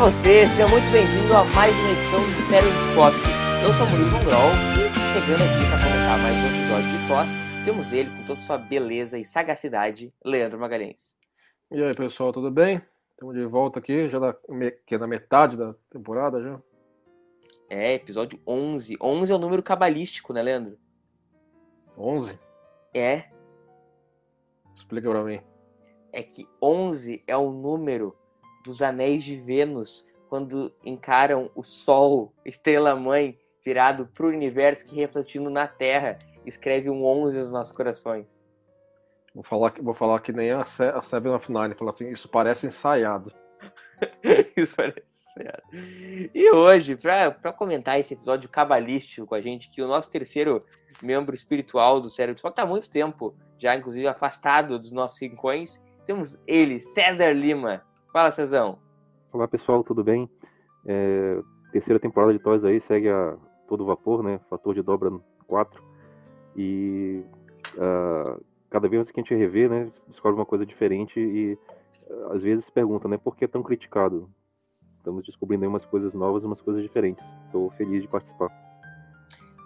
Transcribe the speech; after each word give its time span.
Você, 0.00 0.48
seja 0.48 0.66
muito 0.66 0.90
bem-vindo 0.90 1.30
a 1.34 1.44
mais 1.54 1.74
uma 1.76 1.90
edição 1.90 2.20
do 2.20 2.32
dos 2.32 2.94
Pop. 2.94 3.14
Eu 3.62 3.70
sou 3.70 3.86
o 3.86 3.90
Murilo 3.90 4.08
Vongrol 4.08 4.48
e 4.72 4.88
chegando 5.12 5.44
aqui 5.44 5.60
para 5.68 5.76
comentar 5.76 6.18
mais 6.22 6.36
um 6.38 6.46
episódio 6.46 6.90
de 6.90 7.06
TOS, 7.06 7.64
temos 7.66 7.92
ele 7.92 8.08
com 8.16 8.24
toda 8.24 8.40
sua 8.40 8.56
beleza 8.56 9.18
e 9.18 9.26
sagacidade, 9.26 10.10
Leandro 10.24 10.58
Magalhães. 10.58 11.18
E 11.70 11.84
aí, 11.84 11.94
pessoal, 11.94 12.32
tudo 12.32 12.50
bem? 12.50 12.80
Estamos 13.10 13.34
de 13.34 13.44
volta 13.44 13.78
aqui, 13.78 14.08
já 14.08 14.18
da, 14.18 14.34
que 14.86 14.94
é 14.94 14.98
na 14.98 15.06
metade 15.06 15.54
da 15.54 15.74
temporada 15.90 16.42
já. 16.42 16.58
É, 17.68 17.92
episódio 17.92 18.40
11. 18.46 18.96
11 18.98 19.30
é 19.30 19.36
o 19.36 19.38
número 19.38 19.62
cabalístico, 19.62 20.32
né, 20.32 20.42
Leandro? 20.42 20.78
11? 21.98 22.40
É. 22.94 23.24
Explica 24.72 25.10
pra 25.10 25.22
mim. 25.22 25.42
É 26.10 26.22
que 26.22 26.48
11 26.62 27.22
é 27.26 27.36
o 27.36 27.50
número 27.50 28.16
dos 28.70 28.82
anéis 28.82 29.24
de 29.24 29.36
Vênus 29.36 30.06
quando 30.28 30.72
encaram 30.84 31.50
o 31.56 31.64
Sol, 31.64 32.32
estrela-mãe, 32.44 33.36
virado 33.64 34.06
para 34.06 34.26
o 34.26 34.28
universo 34.28 34.84
que 34.84 34.94
refletindo 34.94 35.50
na 35.50 35.66
Terra, 35.66 36.18
escreve 36.46 36.88
um 36.88 37.04
11 37.04 37.36
nos 37.36 37.50
nossos 37.50 37.76
corações. 37.76 38.44
Vou 39.34 39.42
falar, 39.42 39.74
vou 39.80 39.94
falar 39.94 40.20
que 40.20 40.32
nem 40.32 40.52
a, 40.52 40.64
Se 40.64 40.84
a 40.84 41.00
Seven 41.00 41.32
of 41.32 41.52
Nine, 41.52 41.74
falar 41.74 41.90
assim, 41.90 42.08
isso 42.10 42.28
parece 42.28 42.66
ensaiado. 42.66 43.32
isso 44.56 44.74
parece 44.76 45.02
ensaiado. 45.02 45.62
E 46.34 46.50
hoje, 46.52 46.96
para 46.96 47.52
comentar 47.52 47.98
esse 47.98 48.14
episódio 48.14 48.48
cabalístico 48.48 49.26
com 49.26 49.34
a 49.34 49.40
gente, 49.40 49.68
que 49.68 49.82
o 49.82 49.88
nosso 49.88 50.10
terceiro 50.10 50.64
membro 51.02 51.34
espiritual 51.34 52.00
do 52.00 52.08
Sério 52.08 52.34
de 52.34 52.46
está 52.46 52.62
há 52.62 52.66
muito 52.66 52.88
tempo, 52.88 53.34
já 53.58 53.74
inclusive 53.76 54.06
afastado 54.06 54.78
dos 54.78 54.92
nossos 54.92 55.20
rincões, 55.20 55.80
temos 56.04 56.38
ele, 56.46 56.80
César 56.80 57.32
Lima. 57.32 57.84
Fala, 58.12 58.32
Cezão. 58.32 58.76
Olá, 59.32 59.46
pessoal, 59.46 59.84
tudo 59.84 60.02
bem? 60.02 60.28
É, 60.84 61.40
terceira 61.70 62.00
temporada 62.00 62.32
de 62.32 62.40
Toys 62.40 62.64
aí 62.64 62.80
segue 62.88 63.08
a 63.08 63.36
todo 63.68 63.86
vapor, 63.86 64.20
né? 64.24 64.40
Fator 64.50 64.74
de 64.74 64.82
dobra 64.82 65.12
4. 65.46 65.80
E 66.56 67.22
uh, 67.76 68.44
cada 68.68 68.88
vez 68.88 69.08
que 69.12 69.20
a 69.20 69.22
gente 69.22 69.32
revê, 69.36 69.68
né, 69.68 69.92
descobre 70.08 70.40
uma 70.40 70.44
coisa 70.44 70.66
diferente 70.66 71.20
e 71.20 71.56
uh, 72.08 72.32
às 72.32 72.42
vezes 72.42 72.64
se 72.64 72.72
pergunta, 72.72 73.06
né, 73.06 73.16
por 73.16 73.36
que 73.36 73.44
é 73.44 73.48
tão 73.48 73.62
criticado? 73.62 74.28
Estamos 74.96 75.24
descobrindo 75.24 75.64
aí 75.64 75.68
umas 75.68 75.84
coisas 75.84 76.12
novas, 76.12 76.42
umas 76.42 76.60
coisas 76.60 76.82
diferentes. 76.82 77.24
Estou 77.46 77.70
feliz 77.70 78.02
de 78.02 78.08
participar. 78.08 78.50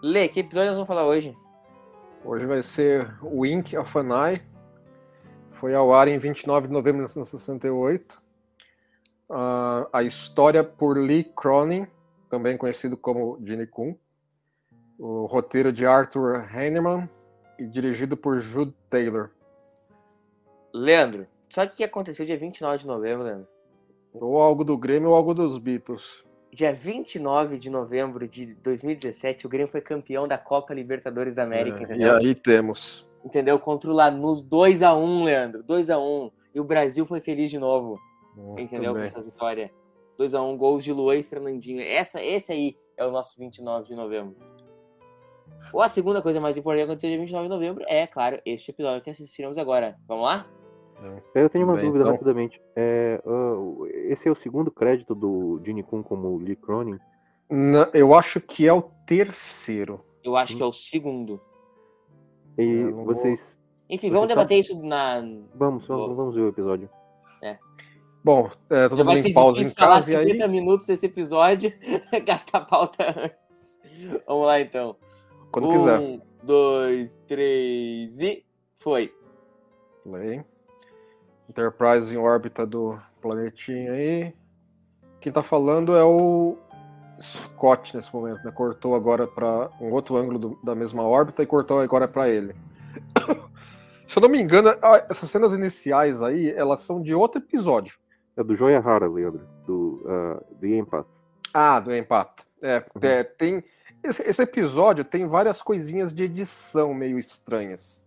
Lê, 0.02 0.28
que 0.28 0.40
episódio 0.40 0.68
nós 0.68 0.76
vamos 0.76 0.88
falar 0.88 1.06
hoje? 1.06 1.34
Hoje 2.22 2.44
vai 2.44 2.62
ser 2.62 3.16
Wink 3.22 3.74
of 3.74 3.98
an 3.98 4.28
Eye. 4.28 4.42
Foi 5.50 5.74
ao 5.74 5.94
ar 5.94 6.08
em 6.08 6.18
29 6.18 6.66
de 6.66 6.72
novembro 6.74 7.06
de 7.06 7.10
1968 7.14 8.23
uh, 9.28 9.88
a 9.92 10.02
história 10.02 10.62
por 10.62 10.96
Lee 10.96 11.24
Cronin, 11.24 11.86
também 12.30 12.56
conhecido 12.56 12.96
como 12.96 13.38
Gene 13.44 13.66
Kun, 13.66 13.96
o 14.98 15.26
roteiro 15.26 15.72
de 15.72 15.86
Arthur 15.86 16.44
Heinemann 16.54 17.08
e 17.58 17.66
dirigido 17.66 18.16
por 18.16 18.40
Jude 18.40 18.74
Taylor. 18.88 19.30
Leandro, 20.72 21.26
sabe 21.50 21.72
o 21.72 21.76
que 21.76 21.84
aconteceu 21.84 22.26
dia 22.26 22.38
29 22.38 22.78
de 22.78 22.86
novembro, 22.86 23.24
Leandro? 23.24 23.48
Ou 24.12 24.40
algo 24.40 24.64
do 24.64 24.76
Grêmio 24.76 25.10
ou 25.10 25.14
algo 25.14 25.34
dos 25.34 25.58
Beatles. 25.58 26.24
Dia 26.52 26.72
29 26.72 27.58
de 27.58 27.68
novembro 27.68 28.28
de 28.28 28.54
2017, 28.54 29.46
o 29.46 29.48
Grêmio 29.48 29.70
foi 29.70 29.80
campeão 29.80 30.28
da 30.28 30.38
Copa 30.38 30.72
Libertadores 30.72 31.34
da 31.34 31.42
América. 31.42 31.92
É, 31.92 31.96
e 31.96 32.04
aí 32.04 32.34
temos. 32.34 33.04
Entendeu? 33.24 33.58
Contra 33.58 33.90
o 33.90 33.94
Lanús 33.94 34.46
2x1, 34.48 35.24
Leandro. 35.24 35.64
2x1. 35.64 36.30
E 36.54 36.60
o 36.60 36.64
Brasil 36.64 37.04
foi 37.06 37.20
feliz 37.20 37.50
de 37.50 37.58
novo. 37.58 37.98
Entendeu? 38.58 38.92
Com 38.92 39.00
essa 39.00 39.22
vitória. 39.22 39.70
2x1, 40.18 40.42
um, 40.42 40.56
gols 40.56 40.84
de 40.84 40.92
Luan 40.92 41.16
e 41.16 41.22
Fernandinho. 41.22 41.80
Essa, 41.80 42.22
esse 42.22 42.52
aí 42.52 42.76
é 42.96 43.04
o 43.04 43.10
nosso 43.10 43.38
29 43.38 43.88
de 43.88 43.94
novembro. 43.94 44.36
Ou 45.72 45.82
a 45.82 45.88
segunda 45.88 46.22
coisa 46.22 46.40
mais 46.40 46.56
importante 46.56 46.84
que 46.84 46.90
aconteceu 46.90 47.10
dia 47.10 47.18
29 47.18 47.48
de 47.48 47.54
novembro 47.54 47.84
é, 47.88 48.06
claro, 48.06 48.40
este 48.46 48.70
episódio 48.70 49.02
que 49.02 49.10
assistiremos 49.10 49.58
agora. 49.58 49.96
Vamos 50.06 50.24
lá? 50.24 50.46
É, 51.34 51.42
eu 51.42 51.50
tenho 51.50 51.64
uma 51.64 51.74
bem, 51.74 51.86
dúvida 51.86 52.04
então... 52.04 52.12
rapidamente. 52.12 52.60
É, 52.76 53.20
uh, 53.26 53.86
esse 53.86 54.28
é 54.28 54.30
o 54.30 54.36
segundo 54.36 54.70
crédito 54.70 55.14
do 55.14 55.60
Gene 55.64 55.82
Kun 55.82 56.02
como 56.02 56.38
Lee 56.38 56.56
Cronin? 56.56 56.98
Não, 57.50 57.88
eu 57.92 58.14
acho 58.14 58.40
que 58.40 58.66
é 58.66 58.72
o 58.72 58.82
terceiro. 59.06 60.00
Eu 60.22 60.36
acho 60.36 60.54
hum. 60.54 60.56
que 60.58 60.62
é 60.62 60.66
o 60.66 60.72
segundo. 60.72 61.40
E 62.56 62.84
vocês. 63.04 63.40
Enfim, 63.90 64.10
vamos 64.10 64.28
debater 64.28 64.58
isso 64.58 64.80
na. 64.82 65.20
Vamos, 65.54 65.86
vamos 65.86 66.34
ver 66.34 66.42
o 66.42 66.48
episódio. 66.48 66.88
É. 67.42 67.58
Bom, 68.24 68.50
é, 68.70 68.88
todo 68.88 69.04
mundo 69.04 69.18
em 69.18 69.34
pausa 69.34 69.60
em 69.60 69.74
casa. 69.74 70.18
50 70.18 70.44
aí... 70.44 70.50
minutos 70.50 70.86
desse 70.86 71.04
episódio, 71.04 71.70
gastar 72.24 72.62
pauta 72.62 73.10
antes. 73.10 73.78
Vamos 74.26 74.46
lá 74.46 74.58
então. 74.62 74.96
Quando 75.52 75.68
um, 75.68 75.72
quiser. 75.72 76.00
Um, 76.00 76.20
dois, 76.42 77.20
três 77.28 78.18
e 78.22 78.42
foi. 78.76 79.12
Play. 80.02 80.42
Enterprise 81.50 82.14
em 82.14 82.16
órbita 82.16 82.66
do 82.66 82.98
planetinha 83.20 83.92
aí. 83.92 84.34
Quem 85.20 85.30
tá 85.30 85.42
falando 85.42 85.94
é 85.94 86.02
o 86.02 86.56
Scott 87.20 87.94
nesse 87.94 88.12
momento, 88.14 88.42
né? 88.42 88.50
Cortou 88.50 88.94
agora 88.94 89.26
para 89.26 89.70
um 89.78 89.92
outro 89.92 90.16
ângulo 90.16 90.38
do, 90.38 90.58
da 90.64 90.74
mesma 90.74 91.02
órbita 91.02 91.42
e 91.42 91.46
cortou 91.46 91.78
agora 91.78 92.08
para 92.08 92.28
ele. 92.28 92.54
Se 94.08 94.18
eu 94.18 94.22
não 94.22 94.28
me 94.28 94.40
engano, 94.40 94.70
essas 95.10 95.30
cenas 95.30 95.52
iniciais 95.52 96.22
aí, 96.22 96.50
elas 96.50 96.80
são 96.80 97.02
de 97.02 97.14
outro 97.14 97.40
episódio. 97.40 97.98
É 98.36 98.42
do 98.42 98.56
Joia 98.56 98.80
Rara, 98.80 99.08
Leandro, 99.08 99.46
do 99.66 100.02
uh, 100.04 100.56
The 100.60 100.68
Empath. 100.68 101.06
Ah, 101.52 101.78
do 101.80 101.94
Empath. 101.94 102.40
É, 102.60 102.78
uhum. 102.78 103.00
é, 103.02 103.22
tem 103.22 103.62
esse, 104.02 104.22
esse, 104.22 104.42
episódio 104.42 105.04
tem 105.04 105.26
várias 105.26 105.62
coisinhas 105.62 106.12
de 106.12 106.24
edição 106.24 106.92
meio 106.92 107.18
estranhas. 107.18 108.04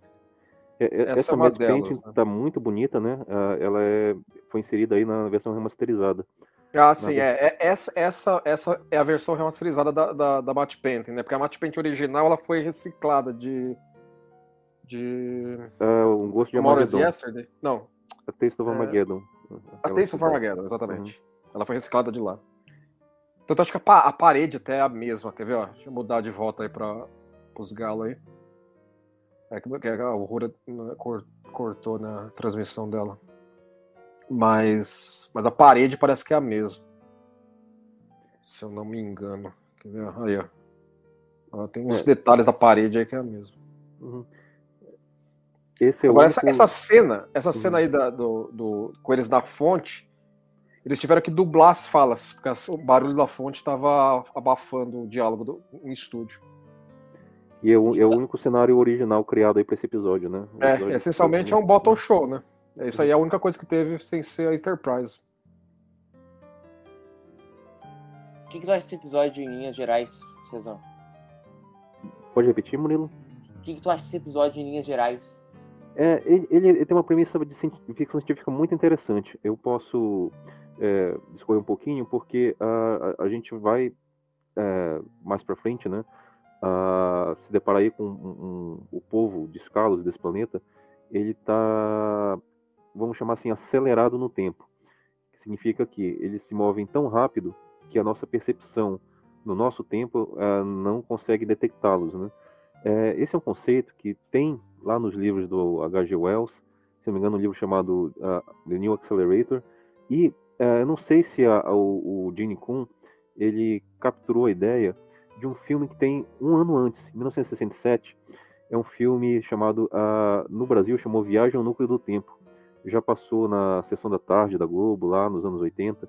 É, 0.79 0.85
é 0.85 1.01
essa, 1.03 1.19
essa 1.19 1.31
é 1.31 1.35
uma 1.35 1.49
delas, 1.49 1.89
né? 1.89 2.11
tá 2.13 2.23
muito 2.23 2.59
bonita, 2.59 2.99
né? 2.99 3.19
Uh, 3.27 3.63
ela 3.63 3.81
é, 3.81 4.16
foi 4.51 4.61
inserida 4.61 4.95
aí 4.95 5.05
na 5.05 5.27
versão 5.27 5.53
remasterizada. 5.53 6.25
Ah, 6.75 6.93
sim, 6.93 7.16
é, 7.16 7.47
é, 7.47 7.57
essa, 7.59 7.91
essa, 7.95 8.41
essa 8.45 8.81
é 8.91 8.97
a 8.97 9.03
versão 9.03 9.33
remasterizada 9.33 9.91
da, 9.91 10.13
da, 10.13 10.41
da 10.41 10.53
Matte 10.53 10.77
Painting, 10.77 11.11
né? 11.11 11.23
Porque 11.23 11.33
a 11.33 11.39
Matte 11.39 11.57
Painting 11.57 11.79
original 11.79 12.27
ela 12.27 12.37
foi 12.37 12.61
reciclada 12.61 13.33
de. 13.33 13.75
de. 14.83 15.57
Uh, 15.79 16.23
um 16.23 16.29
gosto 16.29 16.51
de 16.51 16.57
Armageddon. 16.57 16.99
Yesterday? 16.99 17.47
Não. 17.61 17.87
A 18.27 18.31
Taste 18.31 18.61
of 18.61 18.69
Armageddon. 18.69 19.23
A 19.84 19.90
Taste 19.90 20.16
of 20.16 20.24
Armageddon, 20.24 20.63
exatamente. 20.63 21.19
Uhum. 21.19 21.52
Ela 21.56 21.66
foi 21.66 21.75
reciclada 21.75 22.12
de 22.12 22.19
lá. 22.19 22.40
Então 23.44 23.56
eu 23.56 23.62
acho 23.62 23.72
que 23.72 23.81
a, 23.85 24.12
parede 24.12 24.58
até 24.58 24.78
é 24.78 24.81
a 24.81 24.90
mesma, 24.90 25.31
quer 25.31 25.46
ver? 25.46 25.53
Ó? 25.53 25.66
Deixa 25.68 25.88
eu 25.88 25.94
mudar 25.94 26.22
de 26.22 26.30
volta 26.30 26.63
aí 26.63 26.69
para 26.69 27.08
os 27.58 27.72
galos 27.72 28.08
aí. 28.08 28.18
É 29.50 29.62
que, 29.62 29.80
que 29.80 29.88
a 29.88 30.09
Rura 30.09 30.53
né, 30.67 30.96
cortou 31.53 31.97
na 31.97 32.29
transmissão 32.32 32.90
dela. 32.90 33.17
Mas, 34.29 35.29
mas 35.34 35.46
a 35.46 35.52
parede 35.52 35.97
parece 35.97 36.26
que 36.26 36.34
é 36.34 36.38
a 36.38 36.41
mesma. 36.41 36.84
Se 38.43 38.64
eu 38.64 38.70
não 38.70 38.84
me 38.84 39.00
engano. 39.00 39.53
Quer 39.79 39.90
ver? 39.90 40.14
Aí, 40.17 40.38
ó. 41.53 41.67
Tem 41.67 41.85
uns 41.85 42.02
é. 42.02 42.03
detalhes 42.03 42.46
da 42.46 42.53
parede 42.53 42.97
aí 42.97 43.05
que 43.05 43.16
é 43.16 43.20
a 43.20 43.23
mesma. 43.23 43.55
Uhum. 44.02 44.26
Esse 45.79 46.08
é 46.08 46.09
Agora, 46.09 46.28
único... 46.28 46.40
essa, 46.40 46.50
essa, 46.50 46.68
cena, 46.68 47.29
essa 47.34 47.50
uhum. 47.50 47.53
cena 47.53 47.78
aí 47.78 47.88
da, 47.88 48.09
do, 48.09 48.50
do, 48.52 48.94
com 49.03 49.14
eles 49.14 49.29
na 49.29 49.41
fonte, 49.41 50.09
eles 50.85 51.00
tiveram 51.00 51.22
que 51.22 51.29
dublar 51.29 51.72
as 51.72 51.85
falas, 51.85 52.34
porque 52.34 52.50
o 52.72 52.78
barulho 52.78 53.16
da 53.16 53.28
fonte 53.28 53.58
estava 53.58 54.24
abafando 54.34 55.03
o 55.03 55.08
diálogo 55.08 55.44
do, 55.44 55.62
em 55.84 55.91
estúdio. 55.91 56.41
E 57.62 57.72
é 57.72 57.78
o, 57.78 57.96
é 57.96 58.06
o 58.06 58.09
único 58.09 58.38
cenário 58.38 58.78
original 58.78 59.24
criado 59.26 59.58
aí 59.58 59.64
para 59.64 59.76
esse 59.76 59.85
episódio, 59.85 60.29
né? 60.29 60.47
O 60.53 60.64
é, 60.64 60.96
essencialmente 60.96 61.53
é 61.53 61.58
um 61.58 61.66
bottle 61.66 61.96
show, 61.96 62.28
né? 62.28 62.41
Isso 62.78 63.02
aí 63.02 63.09
é 63.09 63.14
a 63.14 63.18
única 63.18 63.40
coisa 63.40 63.58
que 63.58 63.66
teve 63.66 64.00
sem 64.00 64.22
ser 64.22 64.47
a 64.47 64.53
Enterprise. 64.53 65.20
O 68.46 68.50
que, 68.50 68.59
que 68.59 68.66
tu 68.66 68.72
acha 68.72 68.84
desse 68.84 68.96
episódio 68.96 69.44
em 69.44 69.47
linhas 69.50 69.76
gerais, 69.76 70.20
Cezão? 70.50 70.79
Pode 72.34 72.47
repetir, 72.47 72.79
Murilo? 72.79 73.12
O 73.58 73.62
que, 73.62 73.74
que 73.74 73.82
tu 73.82 73.90
acha 73.90 74.03
desse 74.03 74.16
episódio 74.16 74.62
em 74.62 74.64
linhas 74.64 74.85
gerais? 74.85 75.41
É, 75.99 76.22
ele, 76.28 76.47
ele, 76.52 76.85
tem 76.85 76.96
uma 76.96 77.03
premissa 77.03 77.44
de 77.44 77.55
ficção 77.55 78.22
científica 78.22 78.52
muito 78.52 78.73
interessante. 78.73 79.38
Eu 79.44 79.58
posso 79.58 80.32
é, 80.79 81.17
discorrer 81.34 81.59
um 81.59 81.66
pouquinho 81.66 82.05
porque 82.05 82.55
a, 82.59 83.23
a, 83.23 83.28
gente 83.28 83.55
vai 83.55 83.91
é, 84.55 85.02
mais 85.26 85.41
para 85.41 85.55
frente, 85.55 85.90
né, 85.90 86.05
se 87.38 87.52
deparar 87.52 87.82
aí 87.82 87.90
com 87.90 88.03
um, 88.03 88.09
um, 88.09 88.84
o 88.91 89.02
povo 89.02 89.47
de 89.47 89.58
Scalos 89.59 90.03
desse 90.03 90.20
planeta, 90.20 90.61
ele 91.09 91.32
está, 91.32 92.38
vamos 92.96 93.17
chamar 93.17 93.34
assim, 93.34 93.50
acelerado 93.50 94.20
no 94.20 94.29
tempo. 94.29 94.70
Que 95.32 95.40
significa 95.40 95.84
que 95.84 96.03
eles 96.22 96.43
se 96.43 96.53
movem 96.53 96.85
tão 96.85 97.08
rápido 97.08 97.55
que 97.90 97.97
a 97.97 98.03
nossa 98.03 98.28
percepção 98.28 99.00
no 99.43 99.55
nosso 99.55 99.84
tempo 99.84 100.35
é, 100.38 100.64
não 100.64 101.02
consegue 101.02 101.43
detectá-los, 101.43 102.14
né? 102.14 102.29
É, 102.84 103.16
esse 103.18 103.35
é 103.35 103.38
um 103.38 103.41
conceito 103.41 103.94
que 103.97 104.16
tem 104.32 104.59
lá 104.82 105.00
nos 105.00 105.14
livros 105.14 105.47
do 105.47 105.82
H.G. 105.84 106.16
Wells, 106.16 106.53
se 107.02 107.08
não 107.08 107.14
me 107.14 107.20
engano, 107.20 107.38
um 107.38 107.40
livro 107.40 107.58
chamado 107.58 108.14
uh, 108.18 108.70
The 108.70 108.78
New 108.78 108.94
Accelerator. 108.94 109.64
E 110.09 110.28
uh, 110.28 110.79
eu 110.79 110.85
não 110.85 110.97
sei 110.97 111.24
se 111.24 111.46
a, 111.46 111.62
a, 111.62 111.74
o, 111.74 112.28
o 112.28 112.34
Gene 112.35 112.56
Kuhn 112.56 112.85
ele 113.35 113.84
capturou 114.00 114.46
a 114.46 114.52
ideia 114.52 114.96
de 115.40 115.47
um 115.47 115.53
filme 115.53 115.88
que 115.88 115.96
tem 115.96 116.26
um 116.41 116.56
ano 116.56 116.76
antes, 116.76 117.02
1967. 117.14 118.18
É 118.70 118.78
um 118.78 118.84
filme 118.84 119.41
chamado, 119.44 119.85
uh, 119.85 120.46
no 120.50 120.66
Brasil, 120.66 120.97
chamou 120.97 121.24
Viagem 121.24 121.58
ao 121.58 121.64
Núcleo 121.64 121.88
do 121.88 122.00
Tempo. 122.00 122.38
Já 122.85 123.02
passou 123.02 123.47
na 123.47 123.84
sessão 123.84 124.09
da 124.09 124.20
tarde 124.20 124.58
da 124.58 124.66
Globo, 124.66 125.08
lá 125.08 125.29
nos 125.29 125.46
anos 125.46 125.62
80. 125.62 126.08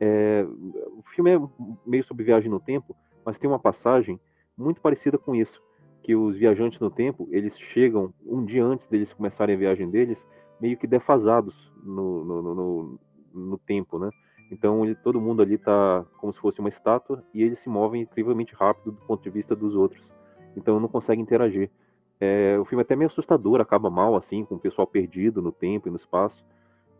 É, 0.00 0.46
o 0.46 1.02
filme 1.14 1.34
é 1.34 1.40
meio 1.86 2.04
sobre 2.04 2.24
viagem 2.24 2.50
no 2.50 2.60
tempo, 2.60 2.94
mas 3.24 3.38
tem 3.38 3.48
uma 3.48 3.58
passagem 3.58 4.20
muito 4.56 4.80
parecida 4.80 5.18
com 5.18 5.34
isso 5.34 5.60
que 6.08 6.16
os 6.16 6.38
viajantes 6.38 6.80
no 6.80 6.88
tempo, 6.88 7.28
eles 7.30 7.58
chegam 7.58 8.14
um 8.24 8.42
dia 8.42 8.64
antes 8.64 8.88
deles 8.88 9.12
começarem 9.12 9.54
a 9.54 9.58
viagem 9.58 9.90
deles, 9.90 10.18
meio 10.58 10.74
que 10.74 10.86
defasados 10.86 11.54
no, 11.84 12.24
no, 12.24 12.54
no, 12.54 12.98
no 13.34 13.58
tempo, 13.58 13.98
né? 13.98 14.08
Então 14.50 14.82
ele, 14.86 14.94
todo 14.94 15.20
mundo 15.20 15.42
ali 15.42 15.56
está 15.56 16.06
como 16.16 16.32
se 16.32 16.40
fosse 16.40 16.60
uma 16.60 16.70
estátua 16.70 17.22
e 17.34 17.42
eles 17.42 17.58
se 17.58 17.68
movem 17.68 18.00
incrivelmente 18.00 18.54
rápido 18.54 18.92
do 18.92 19.06
ponto 19.06 19.22
de 19.22 19.28
vista 19.28 19.54
dos 19.54 19.74
outros. 19.74 20.10
Então 20.56 20.80
não 20.80 20.88
consegue 20.88 21.20
interagir. 21.20 21.70
É, 22.18 22.56
o 22.58 22.64
filme 22.64 22.80
é 22.80 22.86
até 22.86 22.96
meio 22.96 23.10
assustador, 23.10 23.60
acaba 23.60 23.90
mal 23.90 24.16
assim, 24.16 24.46
com 24.46 24.54
o 24.54 24.58
pessoal 24.58 24.86
perdido 24.86 25.42
no 25.42 25.52
tempo 25.52 25.88
e 25.88 25.90
no 25.90 25.98
espaço. 25.98 26.42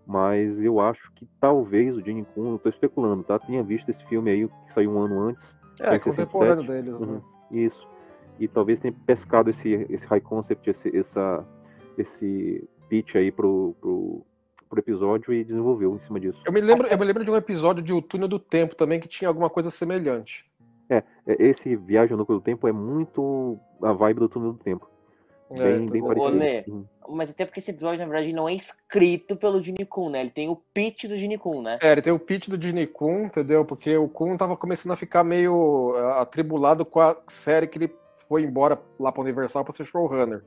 Mas 0.07 0.61
eu 0.61 0.81
acho 0.81 1.11
que 1.15 1.27
talvez 1.41 1.97
o 1.97 2.03
Gene 2.03 2.27
Kuhn, 2.35 2.57
estou 2.57 2.69
especulando, 2.69 3.25
tá? 3.25 3.39
Tinha 3.39 3.63
visto 3.63 3.89
esse 3.89 4.05
filme 4.05 4.31
aí 4.31 4.47
que 4.67 4.75
saiu 4.75 4.91
um 4.91 5.01
ano 5.01 5.19
antes. 5.19 5.57
É, 5.81 5.99
contemporâneo 5.99 6.67
deles, 6.67 7.01
né? 7.01 7.07
uhum, 7.07 7.15
né? 7.15 7.23
Isso 7.51 7.98
e 8.39 8.49
talvez 8.49 8.81
tenha 8.81 8.95
pescado 9.07 9.51
esse, 9.51 9.87
esse 9.91 10.07
high 10.07 10.21
concept, 10.21 10.71
esse, 10.71 10.97
essa, 10.97 11.45
esse 11.97 12.69
pitch 12.89 13.17
aí 13.17 13.31
pro, 13.31 13.75
pro, 13.81 14.25
pro 14.69 14.79
episódio 14.79 15.33
e 15.33 15.45
desenvolveu 15.45 15.95
em 15.97 16.07
cima 16.07 16.21
disso. 16.21 16.41
Eu 16.45 16.53
me 16.53 16.61
lembro, 16.61 16.87
eu 16.87 16.99
me 16.99 17.05
lembro 17.05 17.25
de 17.25 17.31
um 17.31 17.37
episódio 17.37 17.83
de 17.83 17.93
O 17.93 18.03
Túnel 18.03 18.29
do 18.29 18.39
Tempo 18.39 18.75
também 18.75 19.01
que 19.01 19.09
tinha 19.09 19.29
alguma 19.29 19.51
coisa 19.51 19.71
semelhante. 19.71 20.49
É, 20.91 21.03
é 21.27 21.37
esse 21.39 21.77
Viagem 21.77 22.13
ao 22.13 22.19
Núcleo 22.19 22.39
do 22.39 22.45
Tempo 22.45 22.67
é 22.67 22.73
muito 22.73 23.59
a 23.83 23.93
vibe 23.93 24.21
do 24.21 24.29
Túnel 24.29 24.53
do 24.53 24.59
Tempo. 24.59 24.89
Bem, 25.51 25.87
é, 25.87 25.91
bem 25.91 26.03
parecido. 26.03 26.87
mas 27.09 27.31
até 27.31 27.47
porque 27.47 27.59
esse 27.59 27.71
episódio, 27.71 28.01
na 28.01 28.13
verdade, 28.13 28.35
não 28.35 28.47
é 28.47 28.53
escrito 28.53 29.35
pelo 29.35 29.63
Gene 29.63 29.87
Kun, 29.87 30.11
né? 30.11 30.21
Ele 30.21 30.31
tem 30.31 30.49
o 30.49 30.57
pitch 30.57 31.07
do 31.07 31.17
Gene 31.17 31.39
Kun, 31.39 31.63
né? 31.63 31.79
É, 31.81 31.93
ele 31.93 32.03
tem 32.03 32.13
o 32.13 32.19
pitch 32.19 32.49
do 32.49 32.61
Gene 32.61 32.87
Kun, 32.87 33.25
entendeu? 33.25 33.65
Porque 33.65 33.97
o 33.97 34.09
Kun 34.09 34.37
tava 34.37 34.59
começando 34.59 34.93
a 34.93 34.97
ficar 34.97 35.25
meio 35.25 35.95
atribulado 36.17 36.85
com 36.85 37.01
a 37.01 37.17
série 37.29 37.67
que 37.67 37.79
ele 37.79 37.91
foi 38.29 38.43
embora 38.43 38.81
lá 38.99 39.11
para 39.11 39.23
Universal 39.23 39.65
para 39.65 39.73
ser 39.73 39.87
showrunner. 39.87 40.45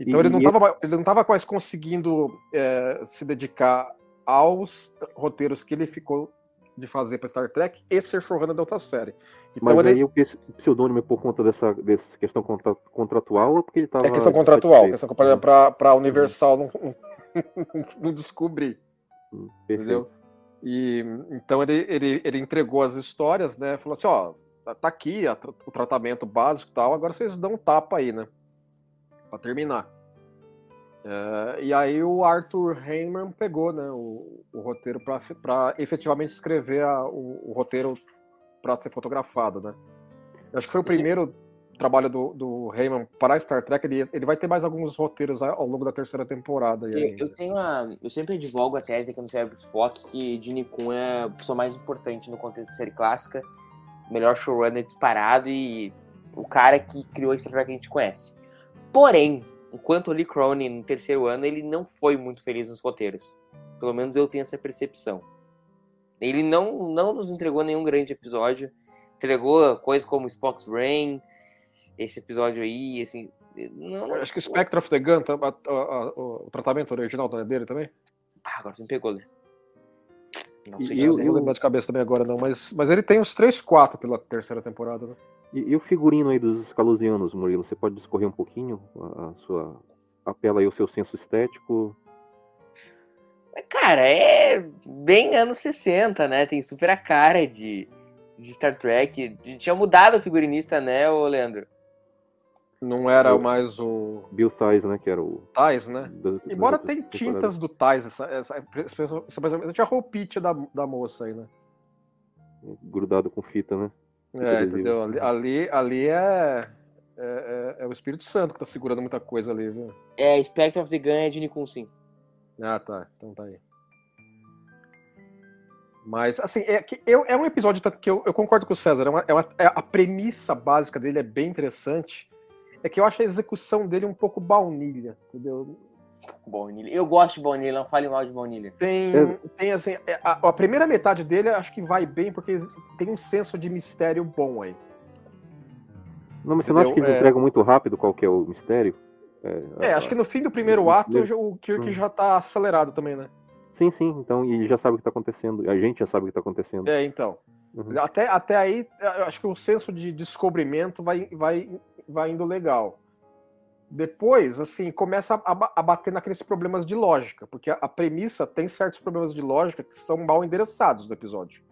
Então 0.00 0.18
e, 0.18 0.22
ele, 0.22 0.28
não 0.30 0.38
estava 0.38 0.78
ele 0.82 0.96
não 0.96 1.04
tava 1.04 1.26
mais 1.28 1.44
conseguindo 1.44 2.36
é, 2.52 3.02
se 3.04 3.24
dedicar 3.24 3.94
aos 4.24 4.96
roteiros 5.14 5.62
que 5.62 5.74
ele 5.74 5.86
ficou 5.86 6.32
de 6.76 6.86
fazer 6.86 7.18
para 7.18 7.28
Star 7.28 7.50
Trek 7.50 7.82
e 7.90 8.00
ser 8.00 8.22
showrunner 8.22 8.54
da 8.54 8.62
outra 8.62 8.78
série. 8.78 9.14
Então, 9.54 9.74
Mas 9.74 9.86
ele... 9.86 9.88
aí 9.90 10.04
o 10.04 10.10
pseudônimo 10.56 10.98
é 10.98 11.02
por 11.02 11.20
conta 11.20 11.44
dessa, 11.44 11.74
dessa 11.74 12.16
questão 12.18 12.42
contratual 12.42 13.56
ou 13.56 13.62
porque 13.62 13.80
ele 13.80 13.86
estava... 13.86 14.06
É 14.06 14.10
questão 14.10 14.32
contratual, 14.32 14.86
questão 14.86 15.14
para 15.14 15.90
a 15.90 15.94
Universal 15.94 16.56
não, 16.56 16.94
não 18.00 18.12
descobrir. 18.12 18.80
Hum, 19.32 19.48
entendeu? 19.64 20.08
E, 20.62 21.04
então 21.30 21.62
ele, 21.62 21.84
ele, 21.88 22.20
ele 22.24 22.38
entregou 22.38 22.82
as 22.82 22.94
histórias, 22.94 23.58
né? 23.58 23.76
Falou 23.76 23.94
assim, 23.94 24.06
ó, 24.06 24.34
Tá, 24.64 24.76
aqui 24.82 25.26
a, 25.26 25.36
o 25.66 25.70
tratamento 25.70 26.24
básico 26.24 26.70
e 26.70 26.74
tal, 26.74 26.94
agora 26.94 27.12
vocês 27.12 27.36
dão 27.36 27.54
um 27.54 27.58
tapa 27.58 27.96
aí, 27.96 28.12
né? 28.12 28.28
Pra 29.28 29.38
terminar. 29.38 29.88
É, 31.04 31.64
e 31.64 31.74
aí 31.74 32.02
o 32.02 32.24
Arthur 32.24 32.76
Heyman 32.88 33.32
pegou 33.32 33.72
né, 33.72 33.90
o, 33.90 34.44
o 34.52 34.60
roteiro 34.60 35.00
para 35.00 35.74
efetivamente 35.78 36.30
escrever 36.30 36.84
a, 36.84 37.04
o, 37.04 37.50
o, 37.50 37.52
roteiro 37.52 37.94
para 38.62 38.76
ser 38.76 38.90
fotografado, 38.90 39.60
né? 39.60 39.74
Eu 40.52 40.58
acho 40.58 40.68
que 40.68 40.72
foi 40.72 40.80
o 40.80 40.84
primeiro 40.84 41.34
trabalho 41.76 42.08
do, 42.08 42.32
do 42.34 42.72
Heyman 42.72 43.08
para 43.18 43.40
Star 43.40 43.64
Trek. 43.64 43.84
Ele, 43.84 44.08
ele 44.12 44.24
vai 44.24 44.36
ter 44.36 44.46
mais 44.46 44.62
alguns 44.62 44.96
roteiros 44.96 45.42
ao 45.42 45.66
longo 45.66 45.84
da 45.84 45.90
terceira 45.90 46.24
temporada. 46.24 46.88
Eu, 46.88 47.16
eu, 47.18 47.34
tenho 47.34 47.56
a, 47.56 47.90
eu 48.00 48.10
sempre 48.10 48.38
divulgo 48.38 48.76
a 48.76 48.80
tese 48.80 49.10
aqui 49.10 49.20
no 49.20 49.26
Cérebro 49.26 49.56
de 49.56 49.64
Spock 49.64 50.04
que 50.04 50.40
Gene 50.40 50.64
Kun 50.64 50.92
é 50.92 51.22
a 51.22 51.30
pessoa 51.30 51.56
mais 51.56 51.74
importante 51.74 52.30
no 52.30 52.36
contexto 52.36 52.70
de 52.70 52.76
série 52.76 52.92
clássica 52.92 53.42
melhor 54.10 54.36
showrunner 54.36 54.84
disparado 54.84 55.48
e 55.48 55.92
o 56.34 56.46
cara 56.46 56.78
que 56.78 57.04
criou 57.08 57.34
esse 57.34 57.48
Trek 57.48 57.66
que 57.66 57.72
a 57.72 57.74
gente 57.74 57.90
conhece. 57.90 58.34
Porém, 58.92 59.44
enquanto 59.72 60.08
o 60.08 60.12
Lee 60.12 60.24
Cronin 60.24 60.68
no 60.68 60.82
terceiro 60.82 61.26
ano, 61.26 61.44
ele 61.44 61.62
não 61.62 61.86
foi 61.86 62.16
muito 62.16 62.42
feliz 62.42 62.68
nos 62.68 62.80
roteiros. 62.80 63.36
Pelo 63.80 63.92
menos 63.92 64.16
eu 64.16 64.28
tenho 64.28 64.42
essa 64.42 64.56
percepção. 64.58 65.22
Ele 66.20 66.42
não, 66.42 66.92
não 66.92 67.12
nos 67.12 67.30
entregou 67.30 67.64
nenhum 67.64 67.82
grande 67.82 68.12
episódio. 68.12 68.70
Entregou 69.16 69.76
coisas 69.78 70.08
como 70.08 70.26
Spock's 70.26 70.64
Brain, 70.64 71.20
esse 71.98 72.18
episódio 72.18 72.62
aí, 72.62 73.02
assim. 73.02 73.30
Não, 73.72 74.08
não... 74.08 74.14
Acho 74.16 74.32
que 74.32 74.40
Spectre 74.40 74.78
of 74.78 74.88
the 74.88 74.98
Gun, 74.98 75.22
tá, 75.22 75.34
a, 75.34 75.48
a, 75.48 75.72
a, 75.72 76.12
o 76.16 76.48
tratamento 76.50 76.92
original 76.92 77.28
dele 77.44 77.66
também? 77.66 77.90
Ah, 78.44 78.60
agora 78.60 78.74
você 78.74 78.82
me 78.82 78.88
pegou, 78.88 79.14
né? 79.14 79.24
Não 80.66 80.80
sei 80.84 80.96
e, 80.96 81.04
eu, 81.04 81.16
não 81.16 81.32
lembro 81.32 81.52
de 81.52 81.60
cabeça 81.60 81.88
também 81.88 82.02
agora, 82.02 82.24
não, 82.24 82.36
mas, 82.36 82.72
mas 82.72 82.88
ele 82.88 83.02
tem 83.02 83.20
uns 83.20 83.34
3, 83.34 83.60
4 83.60 83.98
pela 83.98 84.18
terceira 84.18 84.62
temporada, 84.62 85.06
né? 85.06 85.14
E, 85.52 85.60
e, 85.60 85.76
o 85.76 85.80
figurino 85.80 86.30
aí 86.30 86.38
dos 86.38 86.66
escalusianos, 86.66 87.34
Murilo, 87.34 87.64
você 87.64 87.74
pode 87.74 87.96
discorrer 87.96 88.26
um 88.26 88.32
pouquinho? 88.32 88.80
A, 88.96 89.32
sua. 89.46 89.76
Apela 90.24 90.60
aí 90.60 90.66
o 90.66 90.72
seu 90.72 90.86
senso 90.86 91.16
estético. 91.16 91.96
Cara, 93.68 94.06
é 94.06 94.64
bem 94.86 95.36
anos 95.36 95.58
60, 95.58 96.26
né? 96.28 96.46
Tem 96.46 96.62
super 96.62 96.88
a 96.88 96.96
cara 96.96 97.46
de, 97.46 97.88
de 98.38 98.54
Star 98.54 98.78
Trek. 98.78 99.36
Tinha 99.58 99.74
mudado 99.74 100.16
o 100.16 100.20
figurinista, 100.20 100.80
né, 100.80 101.10
ô 101.10 101.26
Leandro? 101.26 101.66
Não 102.82 103.08
era 103.08 103.32
o, 103.32 103.40
mais 103.40 103.78
o. 103.78 104.24
Bill 104.32 104.50
Tais, 104.50 104.82
né? 104.82 104.98
Que 104.98 105.08
era 105.08 105.22
o. 105.22 105.48
Tais, 105.54 105.86
né? 105.86 106.10
Embora 106.50 106.76
das, 106.76 106.86
tem 106.86 107.00
tintas 107.00 107.56
do 107.56 107.68
Tais, 107.68 108.04
essa, 108.04 108.24
essa, 108.24 108.56
essa, 108.74 109.04
essa, 109.28 109.72
tinha 109.72 109.84
a 109.84 109.88
roupite 109.88 110.40
da, 110.40 110.52
da 110.74 110.84
moça 110.84 111.26
aí, 111.26 111.32
né? 111.32 111.46
Grudado 112.82 113.30
com 113.30 113.40
fita, 113.40 113.76
né? 113.76 113.90
é, 114.34 114.64
entendeu? 114.64 115.04
Ali, 115.04 115.20
ali, 115.20 115.70
ali 115.70 116.08
é, 116.08 116.68
é, 117.16 117.76
é, 117.78 117.84
é, 117.84 117.86
o 117.86 117.92
Espírito 117.92 118.24
Santo 118.24 118.52
que 118.52 118.58
tá 118.58 118.66
segurando 118.66 119.00
muita 119.00 119.20
coisa 119.20 119.52
ali, 119.52 119.70
viu? 119.70 119.94
É, 120.16 120.42
Spectre 120.42 120.82
of 120.82 120.90
the 120.90 120.98
Gun 120.98 121.10
é 121.10 121.30
de 121.30 121.38
Nikon, 121.38 121.64
sim. 121.64 121.88
Ah, 122.60 122.80
tá. 122.80 123.06
Então 123.16 123.32
tá 123.32 123.44
aí. 123.44 123.60
Mas, 126.04 126.40
assim, 126.40 126.64
é, 126.66 126.82
que 126.82 127.00
eu, 127.06 127.24
é 127.28 127.36
um 127.36 127.46
episódio 127.46 127.80
que 127.92 128.10
eu, 128.10 128.24
eu 128.26 128.34
concordo 128.34 128.66
com 128.66 128.72
o 128.72 128.76
César. 128.76 129.06
É 129.06 129.10
uma, 129.10 129.24
é 129.28 129.32
uma, 129.32 129.48
é 129.56 129.66
a 129.66 129.82
premissa 129.82 130.52
básica 130.52 130.98
dele 130.98 131.20
é 131.20 131.22
bem 131.22 131.48
interessante. 131.48 132.31
É 132.82 132.88
que 132.88 132.98
eu 132.98 133.04
acho 133.04 133.22
a 133.22 133.24
execução 133.24 133.86
dele 133.86 134.06
um 134.06 134.14
pouco 134.14 134.40
baunilha, 134.40 135.16
entendeu? 135.28 135.76
Baunilha. 136.46 136.88
Eu 136.92 137.06
gosto 137.06 137.36
de 137.36 137.42
baunilha, 137.42 137.72
não 137.72 137.84
fale 137.84 138.08
mal 138.08 138.24
de 138.24 138.32
baunilha. 138.32 138.72
Tem, 138.78 139.12
tem 139.56 139.72
assim, 139.72 139.96
é, 140.06 140.20
a, 140.22 140.48
a, 140.48 140.52
primeira 140.52 140.86
metade 140.86 141.24
dele 141.24 141.48
acho 141.48 141.72
que 141.72 141.82
vai 141.82 142.06
bem, 142.06 142.32
porque 142.32 142.56
tem 142.98 143.10
um 143.10 143.16
senso 143.16 143.58
de 143.58 143.68
mistério 143.68 144.24
bom 144.24 144.62
aí. 144.62 144.76
Não, 146.44 146.56
mas 146.56 146.66
você 146.66 146.72
não 146.72 146.80
acha 146.80 146.92
que 146.92 147.00
eles 147.00 147.10
é... 147.10 147.16
entregam 147.16 147.40
muito 147.40 147.60
rápido 147.62 147.96
qual 147.96 148.12
que 148.12 148.24
é 148.24 148.28
o 148.28 148.46
mistério? 148.46 148.94
É, 149.44 149.86
é 149.88 149.94
acho 149.94 150.08
que 150.08 150.14
no 150.14 150.24
fim 150.24 150.42
do 150.42 150.50
primeiro 150.50 150.88
ato 150.90 151.18
o 151.34 151.56
Kirk 151.56 151.88
hum. 151.88 151.92
já 151.92 152.08
tá 152.08 152.36
acelerado 152.36 152.92
também, 152.92 153.16
né? 153.16 153.28
Sim, 153.74 153.90
sim, 153.90 154.08
então, 154.18 154.44
e 154.44 154.68
já 154.68 154.78
sabe 154.78 154.94
o 154.94 154.98
que 154.98 155.04
tá 155.04 155.10
acontecendo. 155.10 155.68
A 155.68 155.76
gente 155.76 155.98
já 155.98 156.06
sabe 156.06 156.24
o 156.24 156.26
que 156.28 156.34
tá 156.34 156.40
acontecendo. 156.40 156.88
É, 156.88 157.04
então. 157.04 157.38
Uhum. 157.74 157.98
Até, 157.98 158.28
até 158.28 158.56
aí, 158.56 158.86
acho 159.26 159.40
que 159.40 159.46
o 159.46 159.56
senso 159.56 159.90
de 159.92 160.12
descobrimento 160.12 161.02
vai, 161.02 161.26
vai 161.32 161.68
vai 162.08 162.30
indo 162.30 162.44
legal. 162.44 162.98
Depois, 163.90 164.58
assim, 164.58 164.90
começa 164.90 165.34
a, 165.34 165.72
a 165.76 165.82
bater 165.82 166.12
naqueles 166.12 166.42
problemas 166.42 166.86
de 166.86 166.94
lógica, 166.94 167.46
porque 167.46 167.70
a, 167.70 167.74
a, 167.74 167.88
premissa 167.88 168.46
tem 168.46 168.66
certos 168.66 168.98
problemas 168.98 169.34
de 169.34 169.42
lógica 169.42 169.82
que 169.82 169.94
são 169.98 170.16
mal 170.16 170.42
endereçados 170.42 171.06
no 171.06 171.12
episódio. 171.12 171.62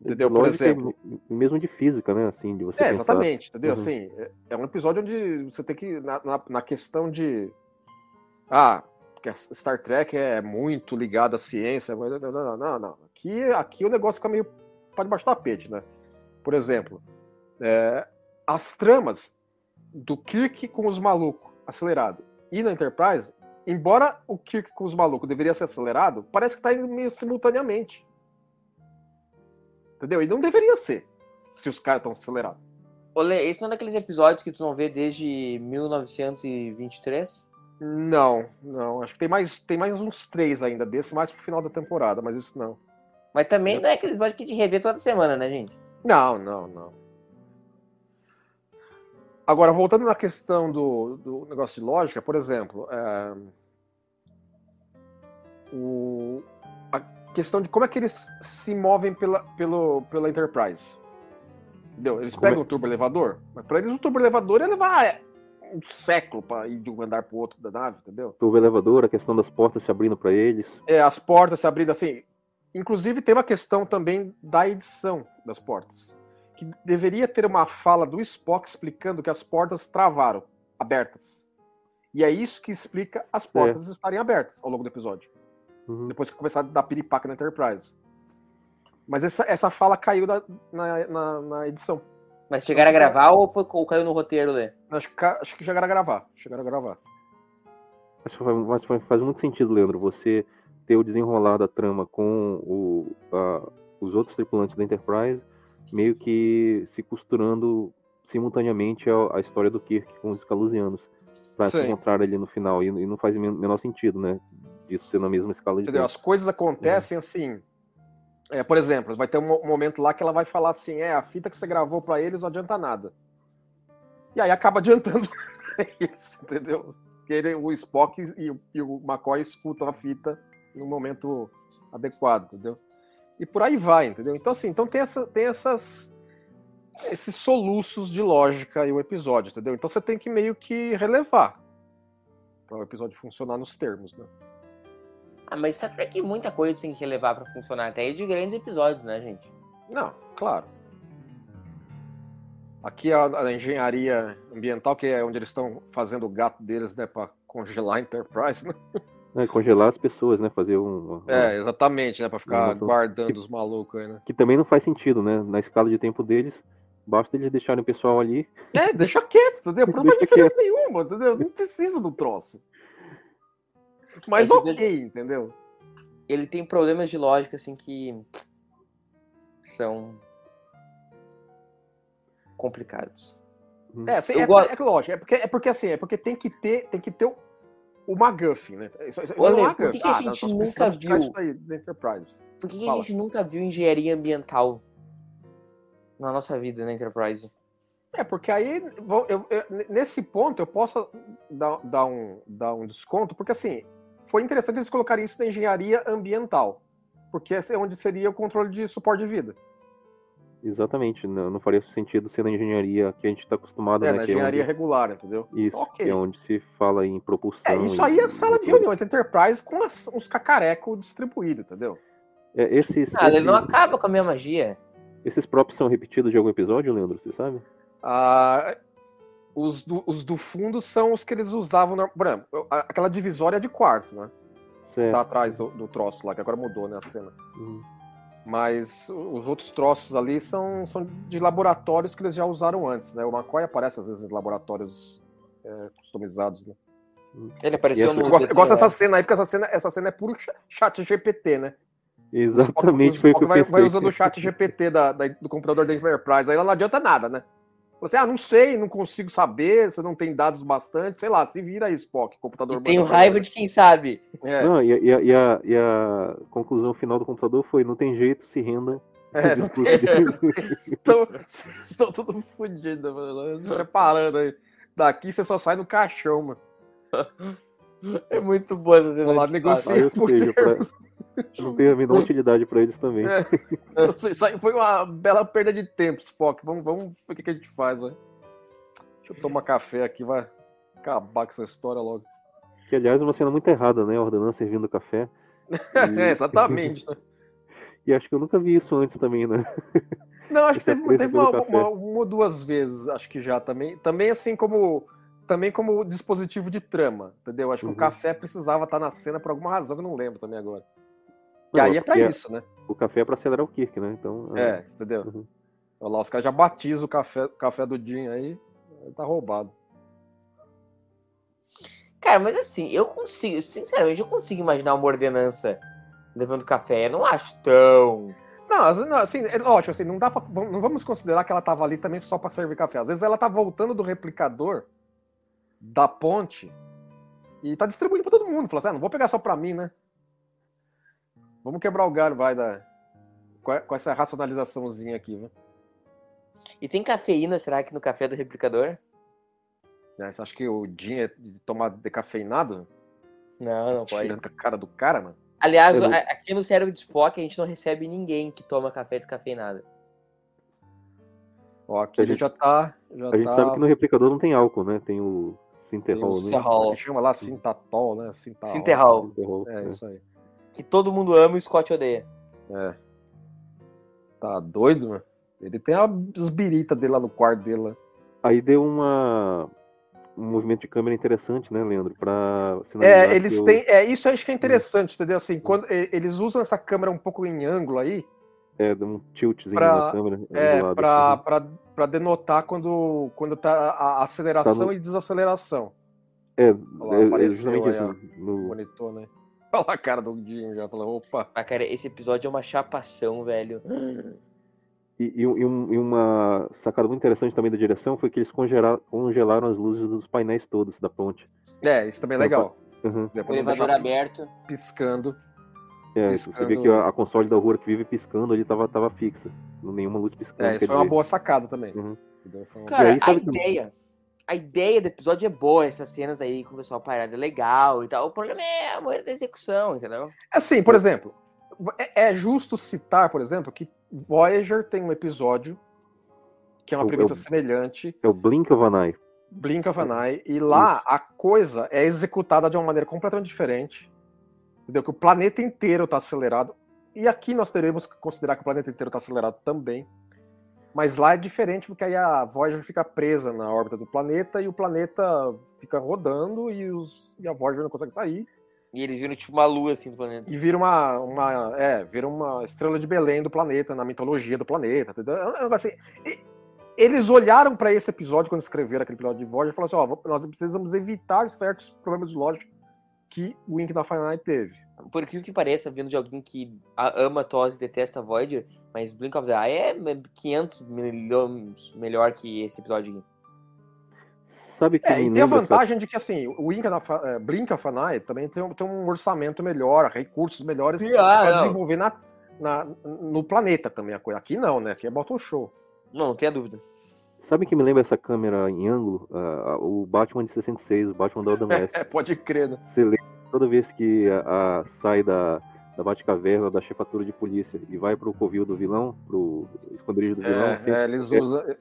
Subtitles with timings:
[0.00, 0.30] Entendeu?
[0.30, 0.94] Por exemplo.
[1.28, 2.28] Mesmo de física, né?
[2.28, 3.74] Assim, de você é, exatamente, entendeu?
[3.74, 3.80] Uhum.
[3.80, 5.98] Assim, é, é um episódio onde você tem que.
[6.00, 7.50] Na, na, na, questão de.
[8.48, 11.96] Ah, porque Star Trek é muito ligado à ciência.
[11.96, 12.98] Não, não, não, não.
[13.06, 14.44] Aqui, aqui o negócio fica meio
[14.98, 15.84] para debaixo do tapete, né?
[16.42, 17.00] Por exemplo,
[17.60, 18.04] é,
[18.44, 19.32] as tramas
[19.94, 23.32] do Kirk com os malucos acelerado e na Enterprise,
[23.64, 28.04] embora o Kirk com os malucos deveria ser acelerado, parece que tá indo meio simultaneamente.
[29.96, 30.20] Entendeu?
[30.20, 31.06] E não deveria ser,
[31.54, 32.60] se os caras estão acelerados.
[33.14, 37.48] Olê, esse não é daqueles episódios que tu não vê desde 1923?
[37.80, 39.02] Não, não.
[39.02, 42.20] Acho que tem mais, tem mais uns três ainda desse, mais pro final da temporada,
[42.20, 42.76] mas isso não.
[43.38, 45.72] Mas também não é aquele episódio que de rever toda semana, né, gente?
[46.04, 46.92] Não, não, não.
[49.46, 53.34] Agora, voltando na questão do, do negócio de lógica, por exemplo, é,
[55.72, 56.42] o,
[56.90, 56.98] a
[57.32, 60.98] questão de como é que eles se movem pela, pelo, pela Enterprise.
[61.92, 62.20] Entendeu?
[62.20, 62.62] Eles como pegam é?
[62.62, 65.20] o turbo elevador, mas para eles o turbo elevador ia levar é,
[65.72, 68.34] um século para ir de um andar para o outro da nave, entendeu?
[68.36, 70.66] Turbo elevador, a questão das portas se abrindo para eles.
[70.88, 72.24] É, as portas se abrindo assim.
[72.74, 76.16] Inclusive tem uma questão também da edição das portas
[76.58, 80.42] que deveria ter uma fala do Spock explicando que as portas travaram,
[80.76, 81.46] abertas.
[82.12, 83.92] E é isso que explica as portas é.
[83.92, 85.30] estarem abertas ao longo do episódio.
[85.86, 86.08] Uhum.
[86.08, 87.94] Depois que começar a dar piripaca na Enterprise.
[89.06, 92.02] Mas essa, essa fala caiu da, na, na, na, edição.
[92.50, 94.72] Mas chegaram então, a gravar ou, foi, ou caiu no roteiro, Lê?
[94.90, 96.26] Acho que, acho que chegaram a gravar.
[96.34, 96.98] Chegaram a gravar.
[98.24, 100.44] Mas faz, faz muito sentido, Leandro, você
[100.88, 105.42] ter o desenrolar da trama com o, a, os outros tripulantes da Enterprise
[105.92, 107.92] meio que se costurando
[108.26, 111.02] simultaneamente a, a história do Kirk com os escalusianos
[111.56, 114.40] para se encontrar ali no final e, e, não faz o menor sentido, né?
[114.88, 116.04] Isso ser na mesma escala de Entendeu?
[116.04, 117.18] As coisas acontecem uhum.
[117.18, 117.62] assim.
[118.50, 121.22] É, por exemplo, vai ter um momento lá que ela vai falar assim: é, a
[121.22, 123.12] fita que você gravou para eles não adianta nada.
[124.34, 125.28] E aí acaba adiantando
[126.00, 126.94] isso, entendeu?
[127.18, 130.38] Porque ele, o Spock e, e o McCoy escutam a fita
[130.74, 131.50] no momento
[131.92, 132.78] adequado, entendeu?
[133.38, 134.34] e por aí vai, entendeu?
[134.34, 136.10] Então, assim, então tem, essa, tem essas
[137.12, 139.72] esses soluços de lógica e o episódio, entendeu?
[139.72, 141.60] Então você tem que meio que relevar
[142.66, 144.24] para o episódio funcionar nos termos, né?
[145.46, 149.04] Ah, mas Star Trek muita coisa tem que relevar para funcionar, até de grandes episódios,
[149.04, 149.48] né, gente?
[149.88, 150.66] Não, claro.
[152.82, 157.06] Aqui a, a engenharia ambiental, que é onde eles estão fazendo o gato deles, né,
[157.06, 158.74] para congelar a Enterprise, né?
[159.38, 160.50] É, congelar as pessoas, né?
[160.50, 161.22] Fazer um.
[161.28, 162.28] É, exatamente, né?
[162.28, 164.20] Pra ficar guardando que, os malucos aí, né?
[164.26, 165.40] Que também não faz sentido, né?
[165.44, 166.60] Na escala de tempo deles,
[167.06, 168.48] basta eles deixarem o pessoal ali.
[168.74, 169.86] É, deixa quieto, entendeu?
[169.86, 170.58] Não faz diferença quieto.
[170.58, 171.38] nenhuma, entendeu?
[171.38, 172.60] Não precisa do troço.
[174.26, 175.54] Mas Esse ok, entendeu?
[176.28, 178.20] Ele tem problemas de lógica, assim, que
[179.62, 180.18] são
[182.56, 183.38] complicados.
[184.06, 184.70] É, assim, é, gosto...
[184.70, 187.10] é, é, lógico, é porque, é porque assim, é porque tem que ter, tem que
[187.10, 187.36] ter o
[188.12, 188.90] McGuffin, né?
[189.06, 191.14] Isso, isso é por que, que a gente ah, nunca viu?
[191.70, 192.38] Enterprise.
[192.60, 194.82] Por que, que a gente nunca viu engenharia ambiental
[196.18, 197.52] na nossa vida na Enterprise?
[198.12, 198.82] É, porque aí,
[199.28, 201.08] eu, eu, nesse ponto, eu posso
[201.50, 203.84] dar, dar, um, dar um desconto, porque assim,
[204.24, 206.82] foi interessante eles colocarem isso na engenharia ambiental,
[207.30, 209.54] porque é onde seria o controle de suporte de vida.
[210.68, 214.16] Exatamente, não, não faria sentido ser na engenharia que a gente está acostumado, é, né?
[214.16, 214.72] Na é engenharia é onde...
[214.72, 215.48] regular, entendeu?
[215.54, 216.06] Isso, okay.
[216.06, 217.62] que é onde se fala em propulsão.
[217.64, 221.98] É, isso aí é sala de reuniões Enterprise com as, uns cacarecos distribuídos, entendeu?
[222.54, 224.76] É, esses, ah, ele não acaba com a minha magia.
[225.24, 227.62] Esses próprios são repetidos de algum episódio, Leandro, você sabe?
[228.02, 228.76] Ah,
[229.54, 231.96] os, do, os do fundo são os que eles usavam.
[231.96, 232.10] Na...
[232.70, 234.30] Aquela divisória de quartos, né?
[234.94, 235.12] Certo.
[235.12, 237.32] Tá atrás do, do troço lá, que agora mudou, né, a cena.
[237.56, 237.82] Uhum.
[238.48, 243.22] Mas os outros troços ali são, são de laboratórios que eles já usaram antes, né?
[243.22, 245.22] O McCoy aparece às vezes em laboratórios
[245.62, 246.72] é, customizados, né?
[247.62, 248.22] Ele apareceu no.
[248.22, 250.34] Eu gosto, eu gosto dessa cena aí, porque essa cena, essa cena é puro
[250.66, 251.74] chat GPT, né?
[252.32, 255.86] Exatamente, foi o que eu vai, vai usando o chat GPT da, da, do computador
[255.86, 257.44] da Enterprise, aí não adianta nada, né?
[258.00, 261.60] Você, ah, não sei, não consigo saber, você não tem dados bastante, sei lá, se
[261.60, 262.80] vira aí, Spock, computador.
[262.80, 264.22] tenho raiva de quem sabe.
[264.44, 264.62] É.
[264.62, 268.46] Não, e, e, e, a, e, a, conclusão final do computador foi: não tem jeito,
[268.46, 269.00] se renda.
[269.34, 271.28] É, não tem estão,
[271.82, 273.60] estão tudo fodidos, mano.
[273.60, 274.54] Se preparando aí.
[274.96, 276.60] Daqui você só sai no caixão, mano.
[278.30, 279.32] É muito boa essa cena.
[279.32, 280.92] Lá negocia por termos.
[281.58, 283.26] Não tem a menor utilidade para eles também.
[283.26, 283.44] É.
[284.30, 286.64] Isso foi uma bela perda de tempo, Spock.
[286.64, 288.10] Vamos, vamos ver o que, a gente faz, vai.
[289.18, 290.46] Deixa eu tomar café aqui, vai
[290.96, 292.24] acabar com essa história logo.
[292.88, 294.16] Que, aliás, é uma cena muito errada, né?
[294.16, 295.28] A ordenança servindo café.
[295.70, 296.20] E...
[296.20, 297.06] é, exatamente.
[297.06, 297.16] Né?
[298.06, 299.66] E acho que eu nunca vi isso antes também, né?
[300.50, 303.98] Não, acho que teve, teve uma, uma, uma, ou duas vezes, acho que já também.
[303.98, 305.06] Também assim como
[305.48, 307.72] também como dispositivo de trama, entendeu?
[307.72, 307.92] Acho que uhum.
[307.92, 310.84] o café precisava estar na cena por alguma razão que eu não lembro também agora.
[311.74, 312.62] E aí é pra é isso, né?
[312.88, 314.16] O café é pra acelerar o Kirk, né?
[314.18, 315.22] Então, é, é entendeu?
[315.22, 315.46] Uhum.
[316.00, 318.58] Olha lá, os caras já batizam o café, o café do Jim aí,
[319.16, 319.70] tá roubado.
[322.20, 325.78] Cara, mas assim, eu consigo, sinceramente, eu consigo imaginar uma ordenança
[326.34, 327.06] levando café.
[327.06, 328.34] Eu não acho tão.
[328.68, 331.96] Não, assim, é ótimo, assim, não dá pra, não vamos considerar que ela tava ali
[331.96, 332.98] também só para servir café.
[332.98, 334.84] Às vezes ela tá voltando do replicador
[335.80, 336.72] da ponte
[337.62, 338.68] e tá distribuindo para todo mundo.
[338.68, 339.90] Fala assim, ah, não vou pegar só para mim, né?
[341.68, 342.80] Vamos quebrar o galho, vai, da,
[343.62, 345.50] com essa racionalizaçãozinha aqui, né?
[346.80, 348.96] E tem cafeína, será que no café do replicador?
[350.18, 352.88] É, você acha que o Jim é de tomar decafeinado?
[353.60, 354.22] Não, não pode.
[354.22, 355.36] Tirando a cara do cara, mano.
[355.60, 356.10] Aliás, não...
[356.10, 359.82] aqui no cérebro de Spock a gente não recebe ninguém que toma café descafeinado.
[361.86, 362.94] Ó, aqui a, gente já tá.
[363.14, 363.56] Já a gente tá...
[363.56, 365.02] sabe que no replicador não tem álcool, né?
[365.04, 365.54] Tem o
[365.90, 366.34] Sinterol.
[366.36, 366.90] Sinterol.
[366.92, 366.96] Né?
[366.96, 368.32] chama lá Sintatol, né?
[368.32, 369.34] Sinterol.
[369.68, 370.18] É, é, isso aí.
[370.78, 372.24] Que todo mundo ama e o Scott odeia.
[372.70, 372.94] É.
[374.40, 375.22] Tá doido, mano?
[375.60, 377.80] Ele tem as biritas dele lá no quarto dele.
[377.80, 377.96] Lá.
[378.44, 379.68] Aí deu uma
[380.36, 382.14] um movimento de câmera interessante, né, Leandro?
[382.16, 383.64] Para É, eles eu...
[383.64, 383.82] têm.
[383.88, 385.36] É, isso acho que é interessante, entendeu?
[385.36, 388.24] Assim, quando eles usam essa câmera um pouco em ângulo aí.
[388.78, 390.40] É, dá um tiltzinho pra, na câmera.
[390.52, 394.92] É, para denotar quando, quando tá a aceleração tá no...
[394.92, 395.90] e desaceleração.
[396.56, 398.16] É, lá, é, é justamente isso.
[398.38, 399.26] No monitor, né?
[399.72, 401.48] Olha a cara do Dinho já falou, opa.
[401.54, 403.82] Ah, cara, esse episódio é uma chapação, velho.
[405.18, 405.44] E, e, e,
[405.98, 410.26] uma sacada muito interessante também da direção foi que eles congelaram, congelaram as luzes dos
[410.26, 411.48] painéis todos da ponte.
[411.82, 412.76] É, isso também é legal.
[413.02, 413.28] Uhum.
[413.34, 414.48] O elevador aberto.
[414.66, 415.36] Piscando.
[416.14, 416.56] É, piscando...
[416.56, 419.50] você vê que a, a, console da rua que vive piscando ali tava, tava fixa.
[419.82, 420.62] Nenhuma luz piscando.
[420.62, 420.98] É, isso foi dizer.
[420.98, 421.92] uma boa sacada também.
[421.94, 422.16] Uhum.
[422.86, 423.92] Cara, aí, a ideia.
[424.48, 428.02] A ideia do episódio é boa, essas cenas aí com o pessoal parado é legal
[428.02, 428.26] e tal.
[428.26, 430.30] O problema é a maioria da execução, entendeu?
[430.50, 431.34] Assim, por exemplo,
[431.98, 435.78] é, é justo citar, por exemplo, que Voyager tem um episódio
[436.88, 438.16] que é uma premissa semelhante.
[438.22, 439.14] É o Blink of an Eye.
[439.50, 440.42] Blink of an Eye.
[440.46, 441.02] E lá Isso.
[441.06, 444.10] a coisa é executada de uma maneira completamente diferente.
[444.84, 445.02] Entendeu?
[445.02, 446.74] Que o planeta inteiro está acelerado.
[447.14, 450.08] E aqui nós teremos que considerar que o planeta inteiro está acelerado também.
[450.94, 454.68] Mas lá é diferente, porque aí a Voyager fica presa na órbita do planeta e
[454.68, 458.46] o planeta fica rodando e, os, e a Voyager não consegue sair.
[458.92, 460.50] E eles viram tipo uma lua assim do planeta.
[460.50, 464.64] E vira uma, uma, é, vira uma estrela de Belém do planeta, na mitologia do
[464.64, 465.14] planeta?
[465.20, 465.90] É assim,
[466.96, 470.28] eles olharam para esse episódio quando escreveram aquele episódio de Voyager e falaram assim, ó,
[470.28, 472.66] nós precisamos evitar certos problemas de lógica
[473.30, 474.74] que o Wink da Final teve.
[475.12, 479.36] Por aquilo que pareça, vindo de alguém que ama TOS e detesta Voyager, mas Blink
[479.36, 479.96] of the Eye é
[480.34, 483.24] 500 milhões melhor que esse episódio aqui.
[484.78, 486.00] Sabe que é, e tem a vantagem essa...
[486.00, 490.64] de que assim, o Inca é, Brinca Fanai também tem, tem, um orçamento melhor, recursos
[490.64, 492.12] melhores ah, para desenvolver na,
[492.60, 494.38] na, no planeta também a coisa.
[494.38, 494.92] Aqui não, né?
[494.92, 495.72] Aqui é bottom show.
[496.12, 496.78] Não, não tenha dúvida.
[497.42, 499.26] Sabe que me lembra essa câmera em ângulo?
[499.30, 501.94] Uh, o Batman de 66, o Batman da Adam West.
[501.94, 502.78] É, pode crer, né?
[502.92, 505.60] Você lembra toda vez que a, a sai da,
[505.98, 510.42] da Batcaverna, da chefatura de polícia e vai pro covil do vilão, pro esconderijo do
[510.42, 510.66] vilão.
[510.66, 511.76] É, é eles usam pra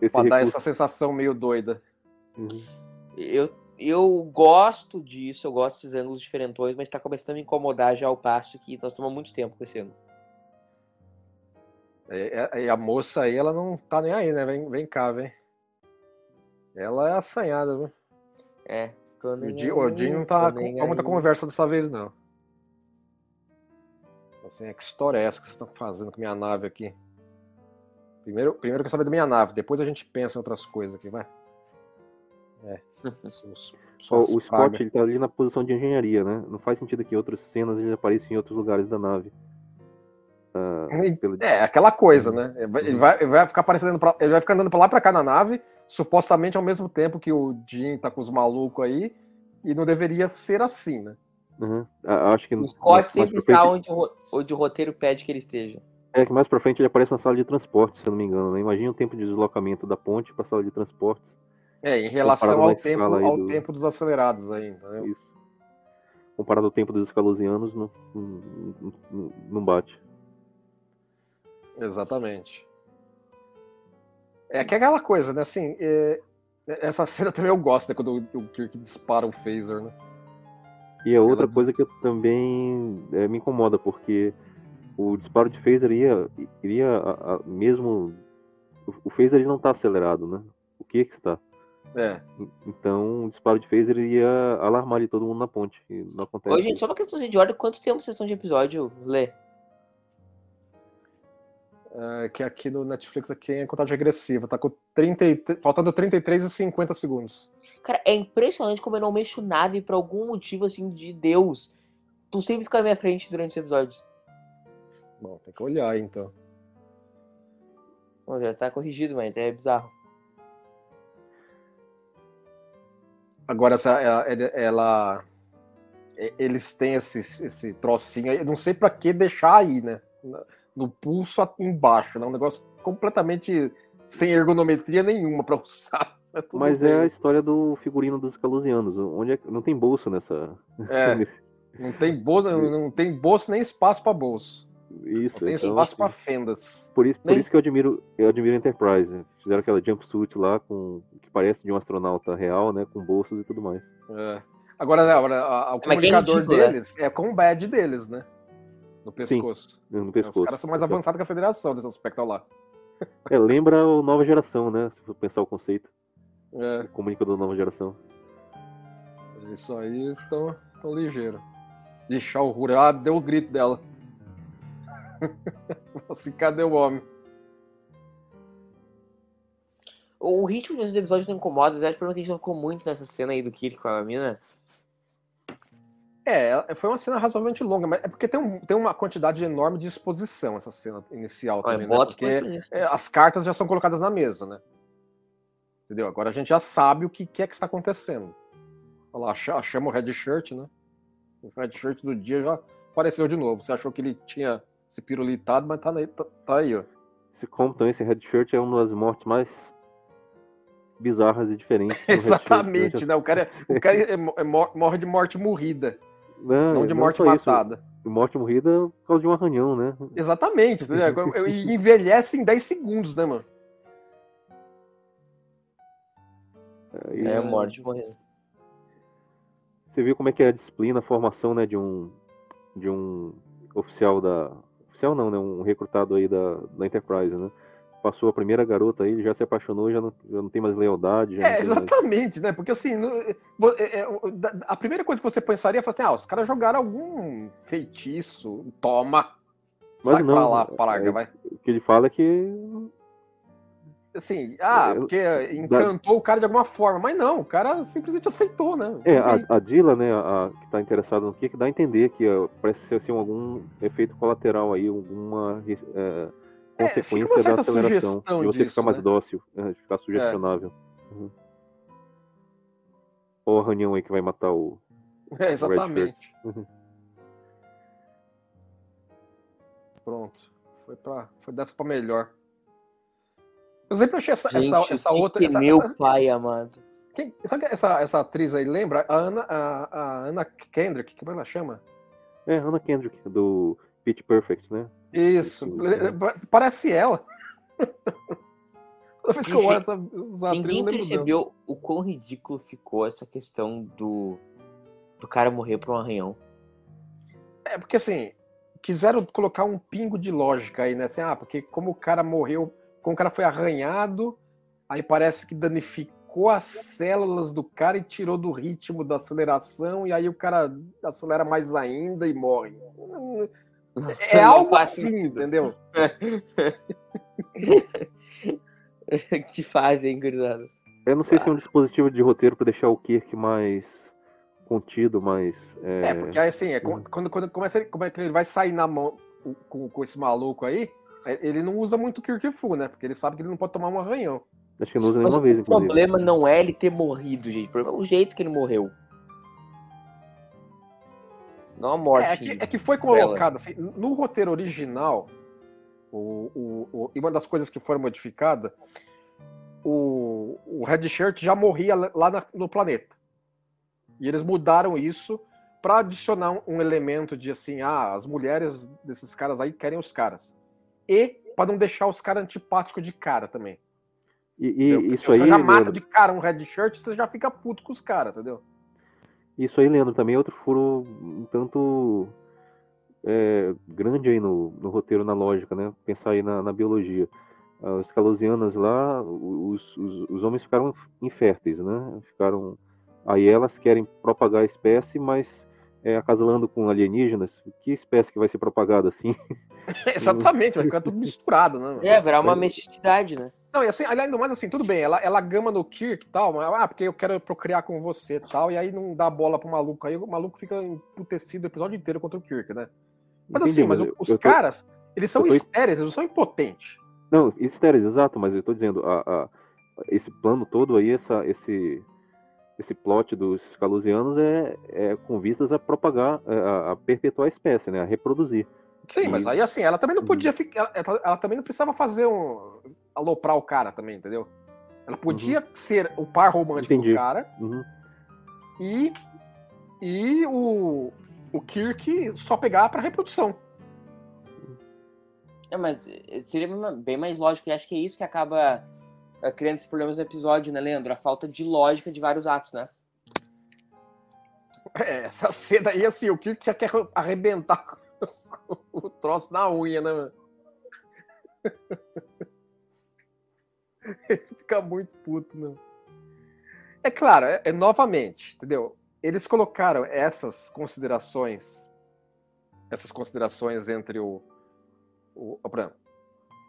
[0.00, 0.28] recurso.
[0.28, 1.80] dar essa sensação meio doida.
[2.36, 2.48] Uhum.
[3.16, 7.94] Eu, eu gosto disso, eu gosto desses ângulos diferentões, mas tá começando a me incomodar
[7.94, 9.96] já ao passo que nós tomamos muito tempo com esse ângulo.
[12.08, 14.44] É, e a moça aí, ela não tá nem aí, né?
[14.44, 15.32] Vem, vem cá, vem.
[16.74, 17.92] Ela é assanhada, viu?
[18.66, 18.90] É.
[19.22, 22.12] O Jim não tá com, com muita conversa dessa vez, não.
[24.46, 26.94] Assim, é que história é essa que vocês estão fazendo com minha nave aqui?
[28.24, 30.94] Primeiro, primeiro eu quero saber da minha nave, depois a gente pensa em outras coisas
[30.94, 31.26] aqui, vai.
[32.64, 32.80] É.
[34.10, 36.42] o Scott ele tá ali na posição de engenharia, né?
[36.48, 39.32] Não faz sentido que outras cenas ele apareçam em outros lugares da nave.
[40.54, 40.86] Ah,
[41.20, 41.36] pelo...
[41.42, 42.54] É, aquela coisa, né?
[42.56, 45.10] Ele vai, ele vai ficar aparecendo pra, ele vai ficar andando pra lá pra cá
[45.10, 49.14] na nave, supostamente ao mesmo tempo que o Jim tá com os malucos aí,
[49.64, 51.16] e não deveria ser assim, né?
[51.60, 51.86] Uhum.
[52.04, 53.90] Acho que o Scott sempre está frente...
[53.90, 55.80] onde, o, onde o roteiro pede que ele esteja.
[56.12, 58.24] É que mais pra frente ele aparece na sala de transporte, se eu não me
[58.24, 58.52] engano.
[58.52, 58.60] Né?
[58.60, 61.24] Imagina o tempo de deslocamento da ponte pra sala de transportes.
[61.82, 63.46] É, em relação ao tempo, ao do...
[63.46, 64.88] tempo dos acelerados ainda.
[64.88, 65.06] Né?
[65.08, 65.20] Isso.
[66.36, 70.00] Comparado ao tempo dos escalosianos, não, não, não bate.
[71.76, 72.66] Exatamente.
[74.48, 75.42] É que é aquela coisa, né?
[75.42, 76.20] Assim, é...
[76.66, 77.94] essa cena também eu gosto, né?
[77.94, 79.92] Quando o Kirk dispara o phaser, né?
[81.04, 84.32] E é outra Ela coisa que também é, me incomoda, porque
[84.96, 86.28] o disparo de phaser iria,
[86.62, 88.14] iria a, a, mesmo.
[89.04, 90.42] O phaser ele não está acelerado, né?
[90.78, 91.38] O que que está?
[91.94, 92.20] É.
[92.66, 95.80] Então o disparo de phaser ia alarmar ali todo mundo na ponte.
[95.88, 96.56] Não acontece.
[96.56, 99.32] Ô, gente, só uma questão de ordem, quanto tempo sessão de episódio, Lê?
[101.94, 106.50] Uh, que aqui no Netflix aqui é contagem regressiva, tá com 30, faltando 33 e
[106.50, 107.48] 50 segundos.
[107.84, 111.72] Cara, é impressionante como eu não mexo nada e por algum motivo assim de Deus,
[112.32, 114.04] tu sempre fica na minha frente durante os episódios.
[115.20, 116.32] Bom, tem que olhar então.
[118.26, 119.88] Bom, já tá corrigido, mas é bizarro.
[123.46, 125.24] Agora, essa, ela, ela,
[126.36, 130.00] eles têm esse, esse trocinho aí, eu não sei para que deixar aí, né?
[130.76, 132.26] No pulso embaixo, né?
[132.26, 133.72] Um negócio completamente
[134.06, 136.18] sem ergonometria nenhuma para usar.
[136.34, 136.90] É Mas bem.
[136.90, 139.38] é a história do figurino dos calusianos, onde é...
[139.48, 140.50] não tem bolso nessa.
[140.88, 141.26] É,
[141.78, 144.68] não tem bolso, não tem bolso nem espaço para bolso.
[145.04, 146.90] Isso, não tem então, espaço para fendas.
[146.94, 149.10] Por isso, por isso que eu admiro, eu admiro a Enterprise.
[149.10, 149.24] Né?
[149.42, 153.44] Fizeram aquela jumpsuit lá com que parece de um astronauta real, né, com bolsos e
[153.44, 153.82] tudo mais.
[154.10, 154.42] É.
[154.78, 156.66] Agora, agora o comunicador é ridículo, né?
[156.66, 158.24] deles é com o badge deles, né?
[159.04, 159.80] No pescoço.
[159.90, 160.40] Sim, no pescoço.
[160.40, 162.44] Os caras são mais avançados que a federação nesse aspecto lá.
[163.28, 164.90] É, lembra o nova geração, né?
[164.94, 165.90] Se for pensar o conceito.
[166.52, 166.84] É.
[166.92, 167.96] Comunicador nova geração.
[169.52, 171.40] Isso aí estão, estão ligeiros.
[172.08, 172.80] Deixar o Rura.
[172.80, 173.80] Ah, deu o grito dela.
[176.08, 177.02] assim, cadê o homem?
[180.20, 183.32] O ritmo dos episódios não incomoda, acho que a gente não ficou muito nessa cena
[183.32, 184.40] aí do Kirk com a mina.
[186.26, 189.78] É, foi uma cena razoavelmente longa, mas é porque tem, um, tem uma quantidade enorme
[189.78, 191.96] de exposição essa cena inicial também, né?
[191.96, 192.24] Porque
[192.72, 194.58] é, as cartas já são colocadas na mesa, né?
[195.84, 196.06] Entendeu?
[196.06, 198.34] Agora a gente já sabe o que, que é que está acontecendo.
[199.12, 200.66] Olha lá, chama o red shirt, né?
[201.42, 202.58] O red shirt do dia já
[202.90, 203.62] apareceu de novo.
[203.62, 206.84] Você achou que ele tinha se pirulitado, mas tá aí, tá, tá aí ó.
[207.38, 209.48] Se como esse red shirt é uma das mortes mais
[210.98, 211.98] bizarras e diferentes.
[212.08, 213.06] Exatamente, né?
[213.08, 213.14] né?
[213.14, 215.98] O cara, o cara é, é, morre de morte morrida.
[216.38, 217.76] Não, não de morte não matada.
[217.76, 218.10] Isso.
[218.10, 219.96] Morte morrida por causa de um arranhão, né?
[220.14, 220.84] Exatamente.
[221.48, 223.44] E envelhece em 10 segundos, né, mano?
[227.10, 228.16] É, é morte morrida.
[229.88, 232.10] Você viu como é que é a disciplina, a formação, né, de um
[232.76, 233.32] de um
[233.74, 234.50] oficial da
[234.88, 237.50] oficial não, né, um recrutado aí da, da Enterprise, né?
[238.04, 241.40] Passou a primeira garota aí, já se apaixonou, já não, já não tem mais lealdade.
[241.40, 242.42] é, exatamente, mais...
[242.42, 242.52] né?
[242.52, 242.92] Porque assim,
[243.78, 244.08] é, é,
[244.68, 249.30] a primeira coisa que você pensaria é assim: ah, os caras jogaram algum feitiço, toma.
[250.04, 251.28] Mas sai não, pra lá, praga, é, vai.
[251.50, 252.52] O que ele fala é que.
[254.14, 255.18] Assim, ah, porque
[255.54, 256.18] encantou da...
[256.18, 259.00] o cara de alguma forma, mas não, o cara simplesmente aceitou, né?
[259.06, 262.10] É, a, a Dila, né, a, que tá interessada no que, que dá a entender
[262.10, 265.64] que uh, parece ser assim, algum efeito colateral aí, alguma.
[265.94, 266.28] É,
[266.74, 268.22] consequência da aceleração.
[268.26, 269.02] E você disso, ficar mais né?
[269.02, 269.74] dócil, né?
[269.74, 270.72] ficar sugestionável.
[271.10, 271.14] É.
[271.14, 271.30] Uhum.
[273.46, 274.78] Ou a reunião aí que vai matar o.
[275.38, 276.34] É, exatamente.
[276.44, 276.66] Uhum.
[280.04, 280.38] Pronto.
[280.84, 282.30] Foi, pra, foi dessa pra melhor.
[283.88, 285.40] Eu sempre achei essa, Gente, essa, essa outra.
[285.40, 285.94] Que essa, meu essa...
[285.94, 286.82] pai amado.
[287.14, 289.04] Quem, sabe essa, essa atriz aí lembra?
[289.08, 291.80] A Ana, a, a Ana Kendrick, como ela chama?
[292.46, 294.88] É, Ana Kendrick, do Pitch Perfect, né?
[295.14, 295.68] Isso,
[296.50, 297.24] parece ela.
[299.22, 304.38] Toda vez que eu olho essa Ninguém percebeu o quão ridículo ficou essa questão do,
[305.20, 306.36] do cara morrer por um arranhão.
[307.64, 308.32] É, porque assim,
[308.82, 311.04] quiseram colocar um pingo de lógica aí, né?
[311.04, 314.38] Assim, ah, porque como o cara morreu, como o cara foi arranhado,
[314.88, 320.12] aí parece que danificou as células do cara e tirou do ritmo da aceleração, e
[320.12, 320.70] aí o cara
[321.02, 322.76] acelera mais ainda e morre.
[324.30, 325.72] É algo assim, entendeu?
[329.52, 330.66] que fazem, gurizada.
[331.06, 331.42] Eu não sei ah.
[331.42, 333.84] se é um dispositivo de roteiro para deixar o Kirk mais
[334.66, 335.54] contido, mais.
[335.82, 337.02] É, é porque assim, é, hum.
[337.08, 339.16] quando, quando começa, como é que ele vai sair na mão
[339.68, 340.88] com, com esse maluco aí,
[341.26, 342.88] é, ele não usa muito Kirk Fu, né?
[342.88, 344.42] Porque ele sabe que ele não pode tomar um arranhão.
[344.80, 347.68] Acho que não usa nenhuma vez, O problema não é ele ter morrido, gente.
[347.68, 348.90] O problema é o jeito que ele morreu.
[351.78, 352.26] Não a morte.
[352.26, 355.28] É, que, é que foi colocado assim, no roteiro original,
[356.10, 358.72] o, o, o, e uma das coisas que foram modificadas,
[359.82, 363.14] o, o Red Shirt já morria lá na, no planeta.
[364.20, 365.40] E eles mudaram isso
[365.82, 370.54] para adicionar um, elemento de assim, ah, as mulheres desses caras aí querem os caras.
[371.06, 373.78] E para não deixar os caras antipáticos de cara também.
[374.58, 375.40] E, e isso aí.
[375.40, 378.32] Você já mata de cara um red shirt, você já fica puto com os caras,
[378.32, 378.62] entendeu?
[379.58, 382.28] Isso aí, Leandro, também é outro furo um tanto
[383.24, 385.92] é, grande aí no, no, roteiro, na lógica, né?
[386.04, 387.28] Pensar aí na, na biologia.
[388.00, 392.20] As calosianas lá, os, os, os, homens ficaram inférteis, né?
[392.30, 392.78] Ficaram.
[393.26, 395.46] Aí elas querem propagar a espécie, mas
[396.02, 397.50] é, acasalando com alienígenas,
[397.82, 399.34] que espécie que vai ser propagada assim?
[400.14, 401.98] Exatamente, vai ficar tudo misturado, né?
[402.02, 403.52] É, virar uma mesticidade, né?
[403.74, 406.30] Não, e assim, além do mais, assim, tudo bem, ela, ela gama no Kirk e
[406.30, 409.28] tal, mas, ah, porque eu quero procriar com você e tal, e aí não dá
[409.28, 412.88] bola pro maluco, aí o maluco fica emputecido o episódio inteiro contra o Kirk, né?
[413.48, 415.52] Mas Entendi, assim, mas, mas os tô, caras, eles são tô...
[415.52, 416.96] estéreis, eles não são impotentes.
[417.32, 419.48] Não, estéreis, exato, mas eu tô dizendo, a, a,
[420.08, 422.00] esse plano todo aí, essa, esse,
[422.78, 427.90] esse plot dos calusianos é, é com vistas a propagar, a, a perpetuar a espécie,
[427.90, 428.02] né?
[428.02, 428.68] A reproduzir.
[429.08, 429.28] Sim, e...
[429.28, 430.56] mas aí assim, ela também não podia uhum.
[430.56, 430.90] ficar.
[430.94, 432.80] Ela, ela, também não precisava fazer um.
[433.14, 434.48] aloprar o cara também, entendeu?
[435.06, 435.66] Ela podia uhum.
[435.74, 437.10] ser o par romântico Entendi.
[437.10, 437.50] do cara.
[437.60, 437.84] Uhum.
[438.80, 439.12] E.
[440.00, 441.12] E o.
[441.52, 443.54] O Kirk só pegar para reprodução.
[445.70, 446.06] É, mas
[446.46, 448.84] seria bem mais lógico, e acho que é isso que acaba
[449.40, 451.12] eh, criando esses problemas no episódio, né, Leandro?
[451.12, 452.88] A falta de lógica de vários atos, né?
[454.98, 457.98] É, essa cena aí, assim, o Kirk já quer arrebentar
[459.02, 460.32] o troço na unha, né, mano?
[464.28, 465.74] Ele fica muito puto, né?
[467.02, 468.96] É claro, é, é, novamente, entendeu?
[469.22, 471.86] Eles colocaram essas considerações,
[472.90, 474.42] essas considerações entre o,
[475.34, 475.58] o,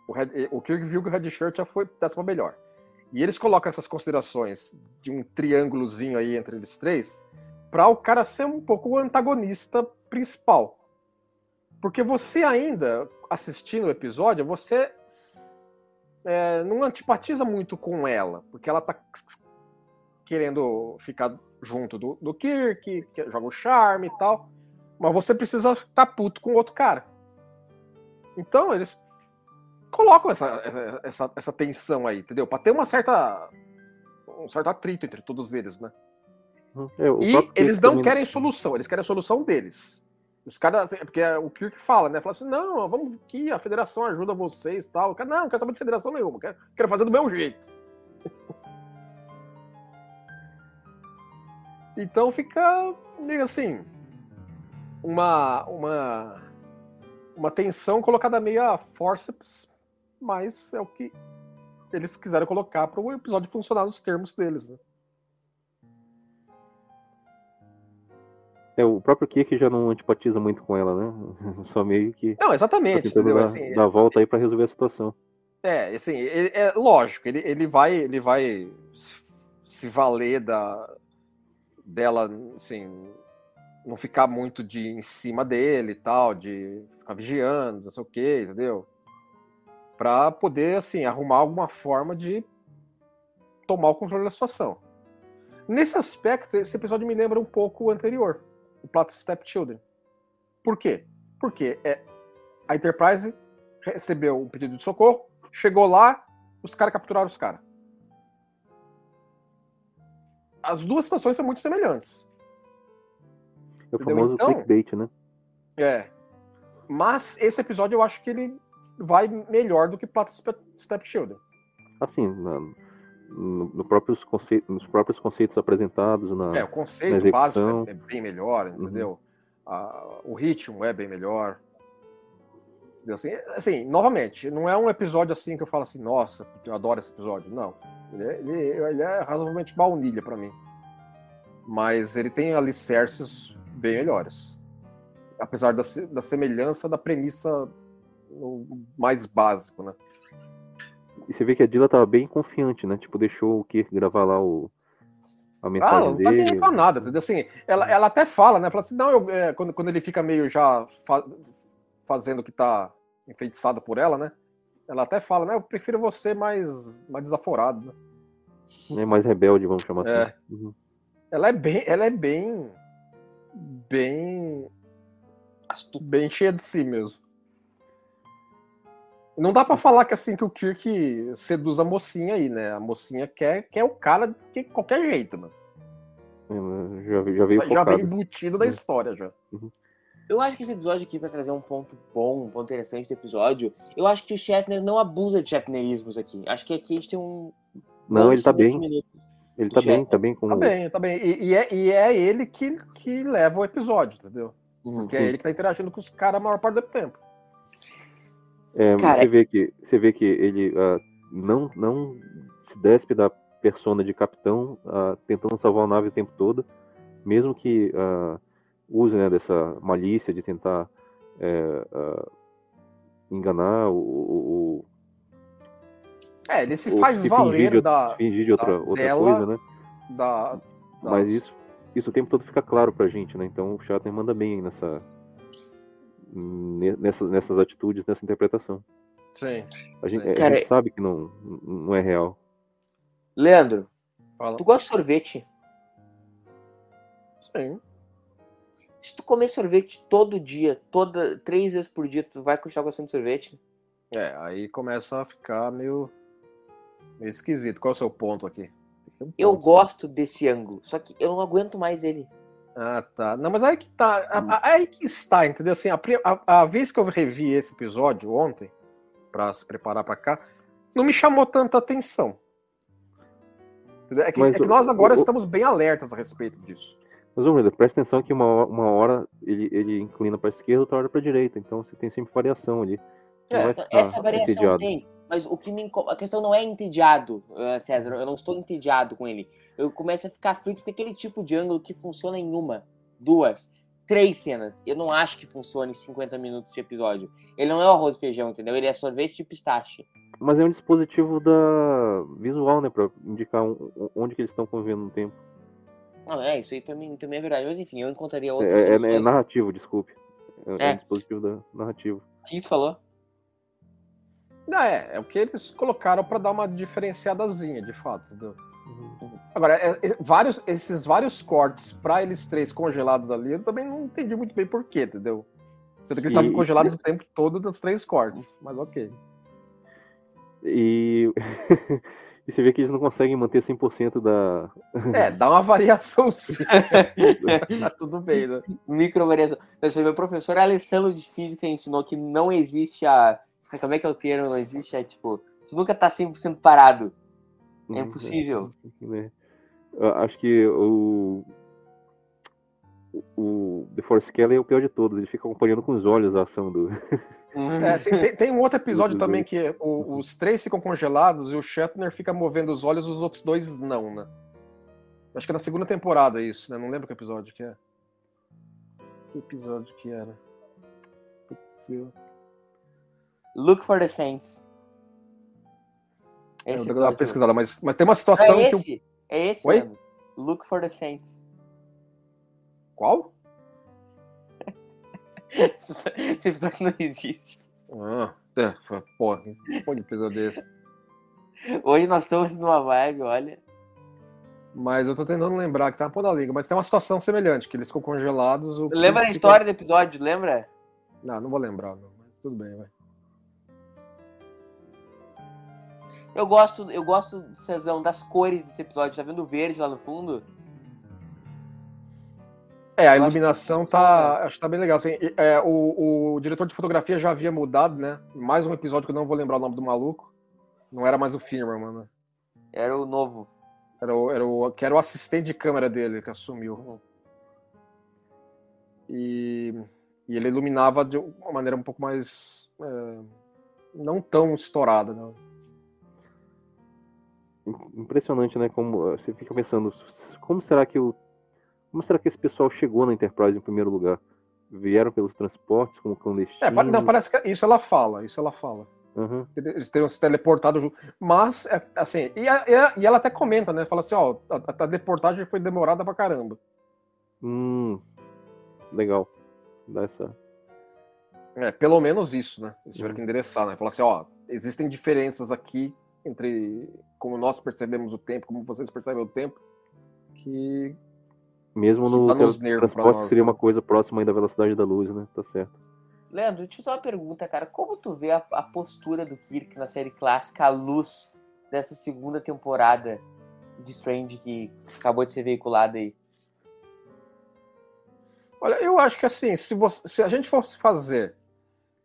[0.07, 2.57] o, Red, o Kirk viu que o Red Shirt já foi décima melhor.
[3.13, 7.23] E eles colocam essas considerações de um triângulozinho aí entre eles três,
[7.69, 10.84] para o cara ser um pouco o antagonista principal.
[11.85, 14.91] Porque você ainda, assistindo o episódio, você
[16.25, 18.99] é, não antipatiza muito com ela, porque ela tá
[20.25, 24.49] querendo ficar junto do, do Kirk, que joga o charme e tal,
[24.97, 27.05] mas você precisa estar tá puto com o outro cara.
[28.35, 28.99] Então, eles
[29.91, 32.47] colocam essa, essa, essa tensão aí, entendeu?
[32.47, 33.47] Pra ter uma certa.
[34.39, 35.91] um certo atrito entre todos eles, né?
[36.73, 36.89] Uhum.
[36.97, 40.03] É, e eles não querem solução, eles querem a solução deles.
[40.45, 42.21] Os caras, assim, porque é o Kirk fala, né?
[42.21, 45.11] Fala assim: não, vamos que a federação ajuda vocês tal.
[45.11, 47.67] O cara, não, não quero saber de federação nenhuma, quero, quero fazer do meu jeito.
[51.97, 53.83] então fica meio assim,
[55.01, 56.41] uma, uma,
[57.35, 59.67] uma tensão colocada meio a forceps,
[60.21, 61.11] mas é o que
[61.91, 64.77] eles quiseram colocar para o episódio funcionar nos termos deles, né?
[68.77, 71.13] É, o próprio Kirk já não antipatiza muito com ela, né?
[71.71, 72.35] Só meio que.
[72.39, 73.07] Não, exatamente.
[73.07, 73.35] Entendeu?
[73.35, 75.13] Dar, assim, dar volta aí para resolver a situação.
[75.63, 78.71] É, assim, ele, é lógico, ele, ele vai, ele vai
[79.63, 80.95] se valer da
[81.83, 83.09] dela, assim,
[83.85, 88.05] não ficar muito de em cima dele e tal, de ficar vigiando, não sei o
[88.05, 88.85] quê, entendeu?
[89.97, 92.43] Para poder, assim, arrumar alguma forma de
[93.65, 94.77] tomar o controle da situação.
[95.67, 98.41] Nesse aspecto, esse episódio me lembra um pouco o anterior
[98.85, 99.79] o plot Stepchildren.
[100.63, 101.05] Por quê?
[101.39, 102.01] Porque é,
[102.67, 103.33] a Enterprise
[103.81, 106.23] recebeu um pedido de socorro, chegou lá,
[106.61, 107.59] os caras capturaram os caras.
[110.61, 112.29] As duas situações são muito semelhantes.
[113.91, 115.09] É o famoso então, clickbait, né?
[115.77, 116.09] É.
[116.87, 118.59] Mas esse episódio eu acho que ele
[118.99, 120.31] vai melhor do que Plata
[120.77, 121.37] Stepchildren.
[121.99, 122.84] Assim, mano
[123.29, 127.93] no, no próprios conceitos, nos próprios conceitos apresentados na É, o conceito básico é, é
[127.93, 128.83] bem melhor, uhum.
[128.83, 129.19] entendeu?
[129.65, 130.31] Uhum.
[130.31, 131.59] O ritmo é bem melhor.
[133.11, 136.99] Assim, assim, novamente, não é um episódio assim que eu falo assim, nossa, eu adoro
[136.99, 137.51] esse episódio.
[137.51, 137.75] Não.
[138.11, 140.51] Ele é, ele, ele é razoavelmente baunilha para mim.
[141.67, 144.57] Mas ele tem alicerces bem melhores.
[145.39, 147.69] Apesar da, da semelhança da premissa
[148.97, 149.93] mais básico, né?
[151.27, 152.97] E você vê que a Dila tava bem confiante, né?
[152.97, 154.69] Tipo, deixou o Kirk gravar lá o,
[155.65, 156.43] a mensagem ah, não dele.
[156.43, 157.17] Não tá nem nada, entendeu?
[157.17, 158.69] Assim, ela, ela até fala, né?
[158.69, 161.23] Fala assim, não, eu, é, quando, quando ele fica meio já fa
[162.05, 162.91] fazendo que tá
[163.27, 164.31] enfeitiçado por ela, né?
[164.87, 165.55] Ela até fala, né?
[165.55, 166.69] Eu prefiro você mais,
[167.09, 169.01] mais desaforado, né?
[169.01, 170.23] É mais rebelde, vamos chamar é.
[170.23, 170.33] assim.
[170.51, 170.73] Uhum.
[171.31, 172.71] Ela é bem, ela é bem,
[173.89, 174.67] bem,
[176.01, 177.17] bem cheia de si mesmo.
[179.37, 182.71] Não dá para falar que assim que o Kirk seduz a mocinha aí, né?
[182.71, 185.53] A mocinha quer, quer o cara de qualquer jeito, mano.
[186.49, 188.71] Já, já veio Já veio embutido da uhum.
[188.71, 189.31] história já.
[189.51, 189.71] Uhum.
[190.29, 193.13] Eu acho que esse episódio aqui, vai trazer um ponto bom, um ponto interessante do
[193.13, 196.43] episódio, eu acho que o Shatner não abusa de Shatnerismos aqui.
[196.47, 197.51] Acho que aqui a gente tem um.
[198.09, 199.03] Não, ele tá bem.
[199.57, 200.47] Ele tá bem, tá bem com.
[200.47, 201.17] Tá bem, tá bem.
[201.23, 204.53] E, e, é, e é ele que, que leva o episódio, entendeu?
[204.83, 205.01] Uhum.
[205.01, 207.19] Porque é ele que tá interagindo com os caras a maior parte do tempo.
[208.75, 209.21] É, Cara...
[209.21, 210.99] você, vê que, você vê que ele uh,
[211.31, 212.15] não, não
[212.67, 216.65] se despe da persona de capitão, uh, tentando salvar a nave o tempo todo,
[217.25, 218.39] mesmo que uh,
[218.89, 220.87] use né, dessa malícia de tentar
[221.39, 221.85] é,
[223.31, 224.85] enganar o, o,
[226.47, 228.15] É, ele se faz se valer fingir de, da.
[228.15, 229.57] Fingir de outra, outra dela, coisa, né?
[230.11, 230.61] Da, da...
[231.01, 231.53] Mas isso,
[231.95, 233.45] isso o tempo todo fica claro pra gente, né?
[233.45, 235.01] Então o Shatner manda bem nessa,
[236.35, 238.83] nessas, nessas atitudes, nessa interpretação.
[239.33, 239.65] Sim.
[240.01, 240.43] A gente, Sim.
[240.43, 241.31] a gente sabe que não,
[241.63, 242.37] não é real.
[243.35, 243.87] Leandro,
[244.37, 244.57] Fala.
[244.57, 245.47] tu gosta de sorvete?
[247.41, 247.79] Sim.
[249.01, 253.05] Se tu comer sorvete todo dia, toda três vezes por dia, tu vai continuar gostando
[253.05, 253.59] de sorvete?
[254.11, 256.09] É, aí começa a ficar meio,
[257.19, 257.79] meio esquisito.
[257.79, 258.71] Qual é o seu ponto aqui?
[259.19, 262.27] Um ponto, eu gosto desse ângulo, só que eu não aguento mais ele.
[262.75, 263.37] Ah, tá.
[263.37, 264.43] Não, mas aí que tá.
[264.43, 264.47] Hum.
[264.61, 265.73] Aí que está, entendeu?
[265.73, 268.69] Assim, a, a, a vez que eu revi esse episódio ontem,
[269.31, 270.39] para se preparar para cá,
[270.95, 272.37] não me chamou tanta atenção.
[274.11, 276.97] É que, é que nós agora o, estamos bem alertas a respeito disso.
[277.35, 280.97] Mas, Humilda, presta atenção que uma, uma hora ele, ele inclina para a esquerda, outra
[280.97, 281.59] hora para a direita.
[281.59, 282.99] Então você tem sempre variação ali.
[283.49, 284.77] É, essa variação entediado.
[284.77, 285.07] tem.
[285.29, 288.13] Mas o que me a questão não é entediado, eh, César.
[288.13, 289.49] Eu não estou entediado com ele.
[289.77, 292.85] Eu começo a ficar frito com aquele tipo de ângulo que funciona em uma,
[293.19, 293.71] duas,
[294.07, 294.81] três cenas.
[294.85, 297.29] Eu não acho que funcione em 50 minutos de episódio.
[297.57, 298.75] Ele não é arroz e feijão, entendeu?
[298.75, 300.05] Ele é sorvete de pistache.
[300.39, 302.89] Mas é um dispositivo da visual, né?
[302.89, 303.63] Pra indicar
[304.15, 305.33] onde que eles estão convivendo no tempo.
[306.27, 307.65] Não, é, isso aí também, também é verdade.
[307.65, 308.83] Mas enfim, eu encontraria outras.
[308.83, 310.13] É, é, é narrativo, desculpe.
[310.67, 310.91] É, é.
[310.91, 312.21] é um dispositivo da, narrativo.
[312.43, 312.97] O que falou?
[314.67, 318.55] Não, é, é o que eles colocaram para dar uma diferenciadazinha, de fato, entendeu?
[318.87, 319.39] Uhum.
[319.53, 324.05] Agora, é, é, vários, esses vários cortes para eles três congelados ali, eu também não
[324.05, 325.45] entendi muito bem porquê, entendeu?
[326.03, 329.11] Sendo que eles estavam congelados o tempo todo dos três cortes, mas ok.
[330.63, 331.31] E...
[332.47, 334.69] e você vê que eles não conseguem manter 100% da.
[335.17, 336.63] É, dá uma variação sim.
[337.79, 338.61] tá tudo bem, né?
[338.87, 339.57] Micro variação.
[339.77, 343.39] Então, meu professor Alessandro de Física ensinou que não existe a
[343.79, 344.49] como é que é o termo?
[344.49, 347.11] Não existe, é tipo, você nunca tá 100% parado.
[347.89, 347.99] É uhum.
[348.07, 348.69] impossível.
[349.13, 349.31] É.
[350.23, 351.43] acho que o,
[353.37, 355.17] o The Force Kelly é o pior de todos.
[355.17, 356.89] Ele fica acompanhando com os olhos a ação do.
[357.81, 361.55] É, assim, tem, tem, um outro episódio também que o, os três ficam congelados e
[361.55, 364.27] o Shatner fica movendo os olhos, os outros dois não, né?
[365.33, 366.77] Acho que é na segunda temporada isso, né?
[366.77, 367.75] Não lembro que episódio que é.
[369.31, 370.37] Que episódio que era?
[371.47, 372.11] Putz, eu...
[373.55, 374.63] Look for the Saints.
[376.65, 379.01] Esse eu vou dar uma pesquisada, mas, mas tem uma situação é esse, que.
[379.29, 379.81] É esse, Oi?
[379.81, 379.97] Mesmo.
[380.37, 381.41] Look for the Saints.
[382.95, 383.33] Qual?
[385.49, 387.61] Esse episódio não existe.
[387.91, 388.73] Ah, é,
[389.17, 389.41] porra,
[389.85, 390.67] pode episódio desse.
[391.83, 393.59] Hoje nós estamos numa vibe, olha.
[394.73, 397.21] Mas eu tô tentando lembrar que tá na ponta da liga, mas tem uma situação
[397.21, 398.77] semelhante, que eles ficam congelados.
[398.91, 400.67] Lembra a história do episódio, lembra?
[401.23, 402.87] Não, não vou lembrar, não, mas tudo bem, vai.
[406.35, 409.15] Eu gosto, eu gosto, Cezão, das cores desse episódio.
[409.15, 410.43] Tá vendo o verde lá no fundo?
[412.97, 414.97] É, a iluminação acho tá, acho que tá bem legal.
[414.97, 418.19] Assim, é, o, o, diretor de fotografia já havia mudado, né?
[418.35, 420.33] Mais um episódio que eu não vou lembrar o nome do maluco.
[420.91, 422.09] Não era mais o Firmer, mano.
[422.73, 423.47] Era o novo.
[424.01, 426.99] Era o, era o, que era o assistente de câmera dele que assumiu.
[429.09, 429.73] E,
[430.27, 432.69] e ele iluminava de uma maneira um pouco mais.
[432.81, 433.19] É,
[433.93, 435.33] não tão estourada, né?
[437.95, 438.69] Impressionante, né?
[438.69, 439.93] Como eh, você fica pensando,
[440.41, 441.15] como será que o
[441.91, 444.19] como será que esse pessoal chegou na Enterprise em primeiro lugar?
[444.69, 446.61] Vieram pelos transportes como clandestinos?
[446.61, 448.85] É, não, parece que isso ela fala, isso ela fala.
[449.15, 449.47] Uhum.
[449.55, 450.97] Eles teriam se teleportado junto.
[451.17, 453.85] Mas, é, assim, e, a, e, ela até comenta, né?
[453.85, 456.59] Fala assim, ó, a, a deportagem foi demorada pra caramba.
[457.41, 457.97] Hum,
[458.91, 459.29] legal.
[459.87, 460.35] Dá essa...
[461.55, 462.75] É, pelo menos isso, né?
[462.85, 463.15] Eles tiveram uhum.
[463.15, 463.77] que endereçar, né?
[463.77, 465.95] Falar assim, ó, existem diferenças aqui
[466.25, 469.59] entre como nós percebemos o tempo, como vocês percebem o tempo,
[470.33, 470.95] que
[471.75, 473.49] mesmo no tá transporte seria né?
[473.49, 475.27] uma coisa próxima da velocidade da luz, né?
[475.35, 475.73] Tá certo.
[476.31, 477.65] Leandro, deixa eu uma pergunta, cara.
[477.65, 481.31] Como tu vê a, a, postura do Kirk na série clássica à luz
[481.71, 483.19] dessa segunda temporada
[483.79, 486.15] de Strange que acabou de ser veiculada aí?
[488.59, 491.35] Olha, eu acho que assim, se, você, se a gente fosse fazer,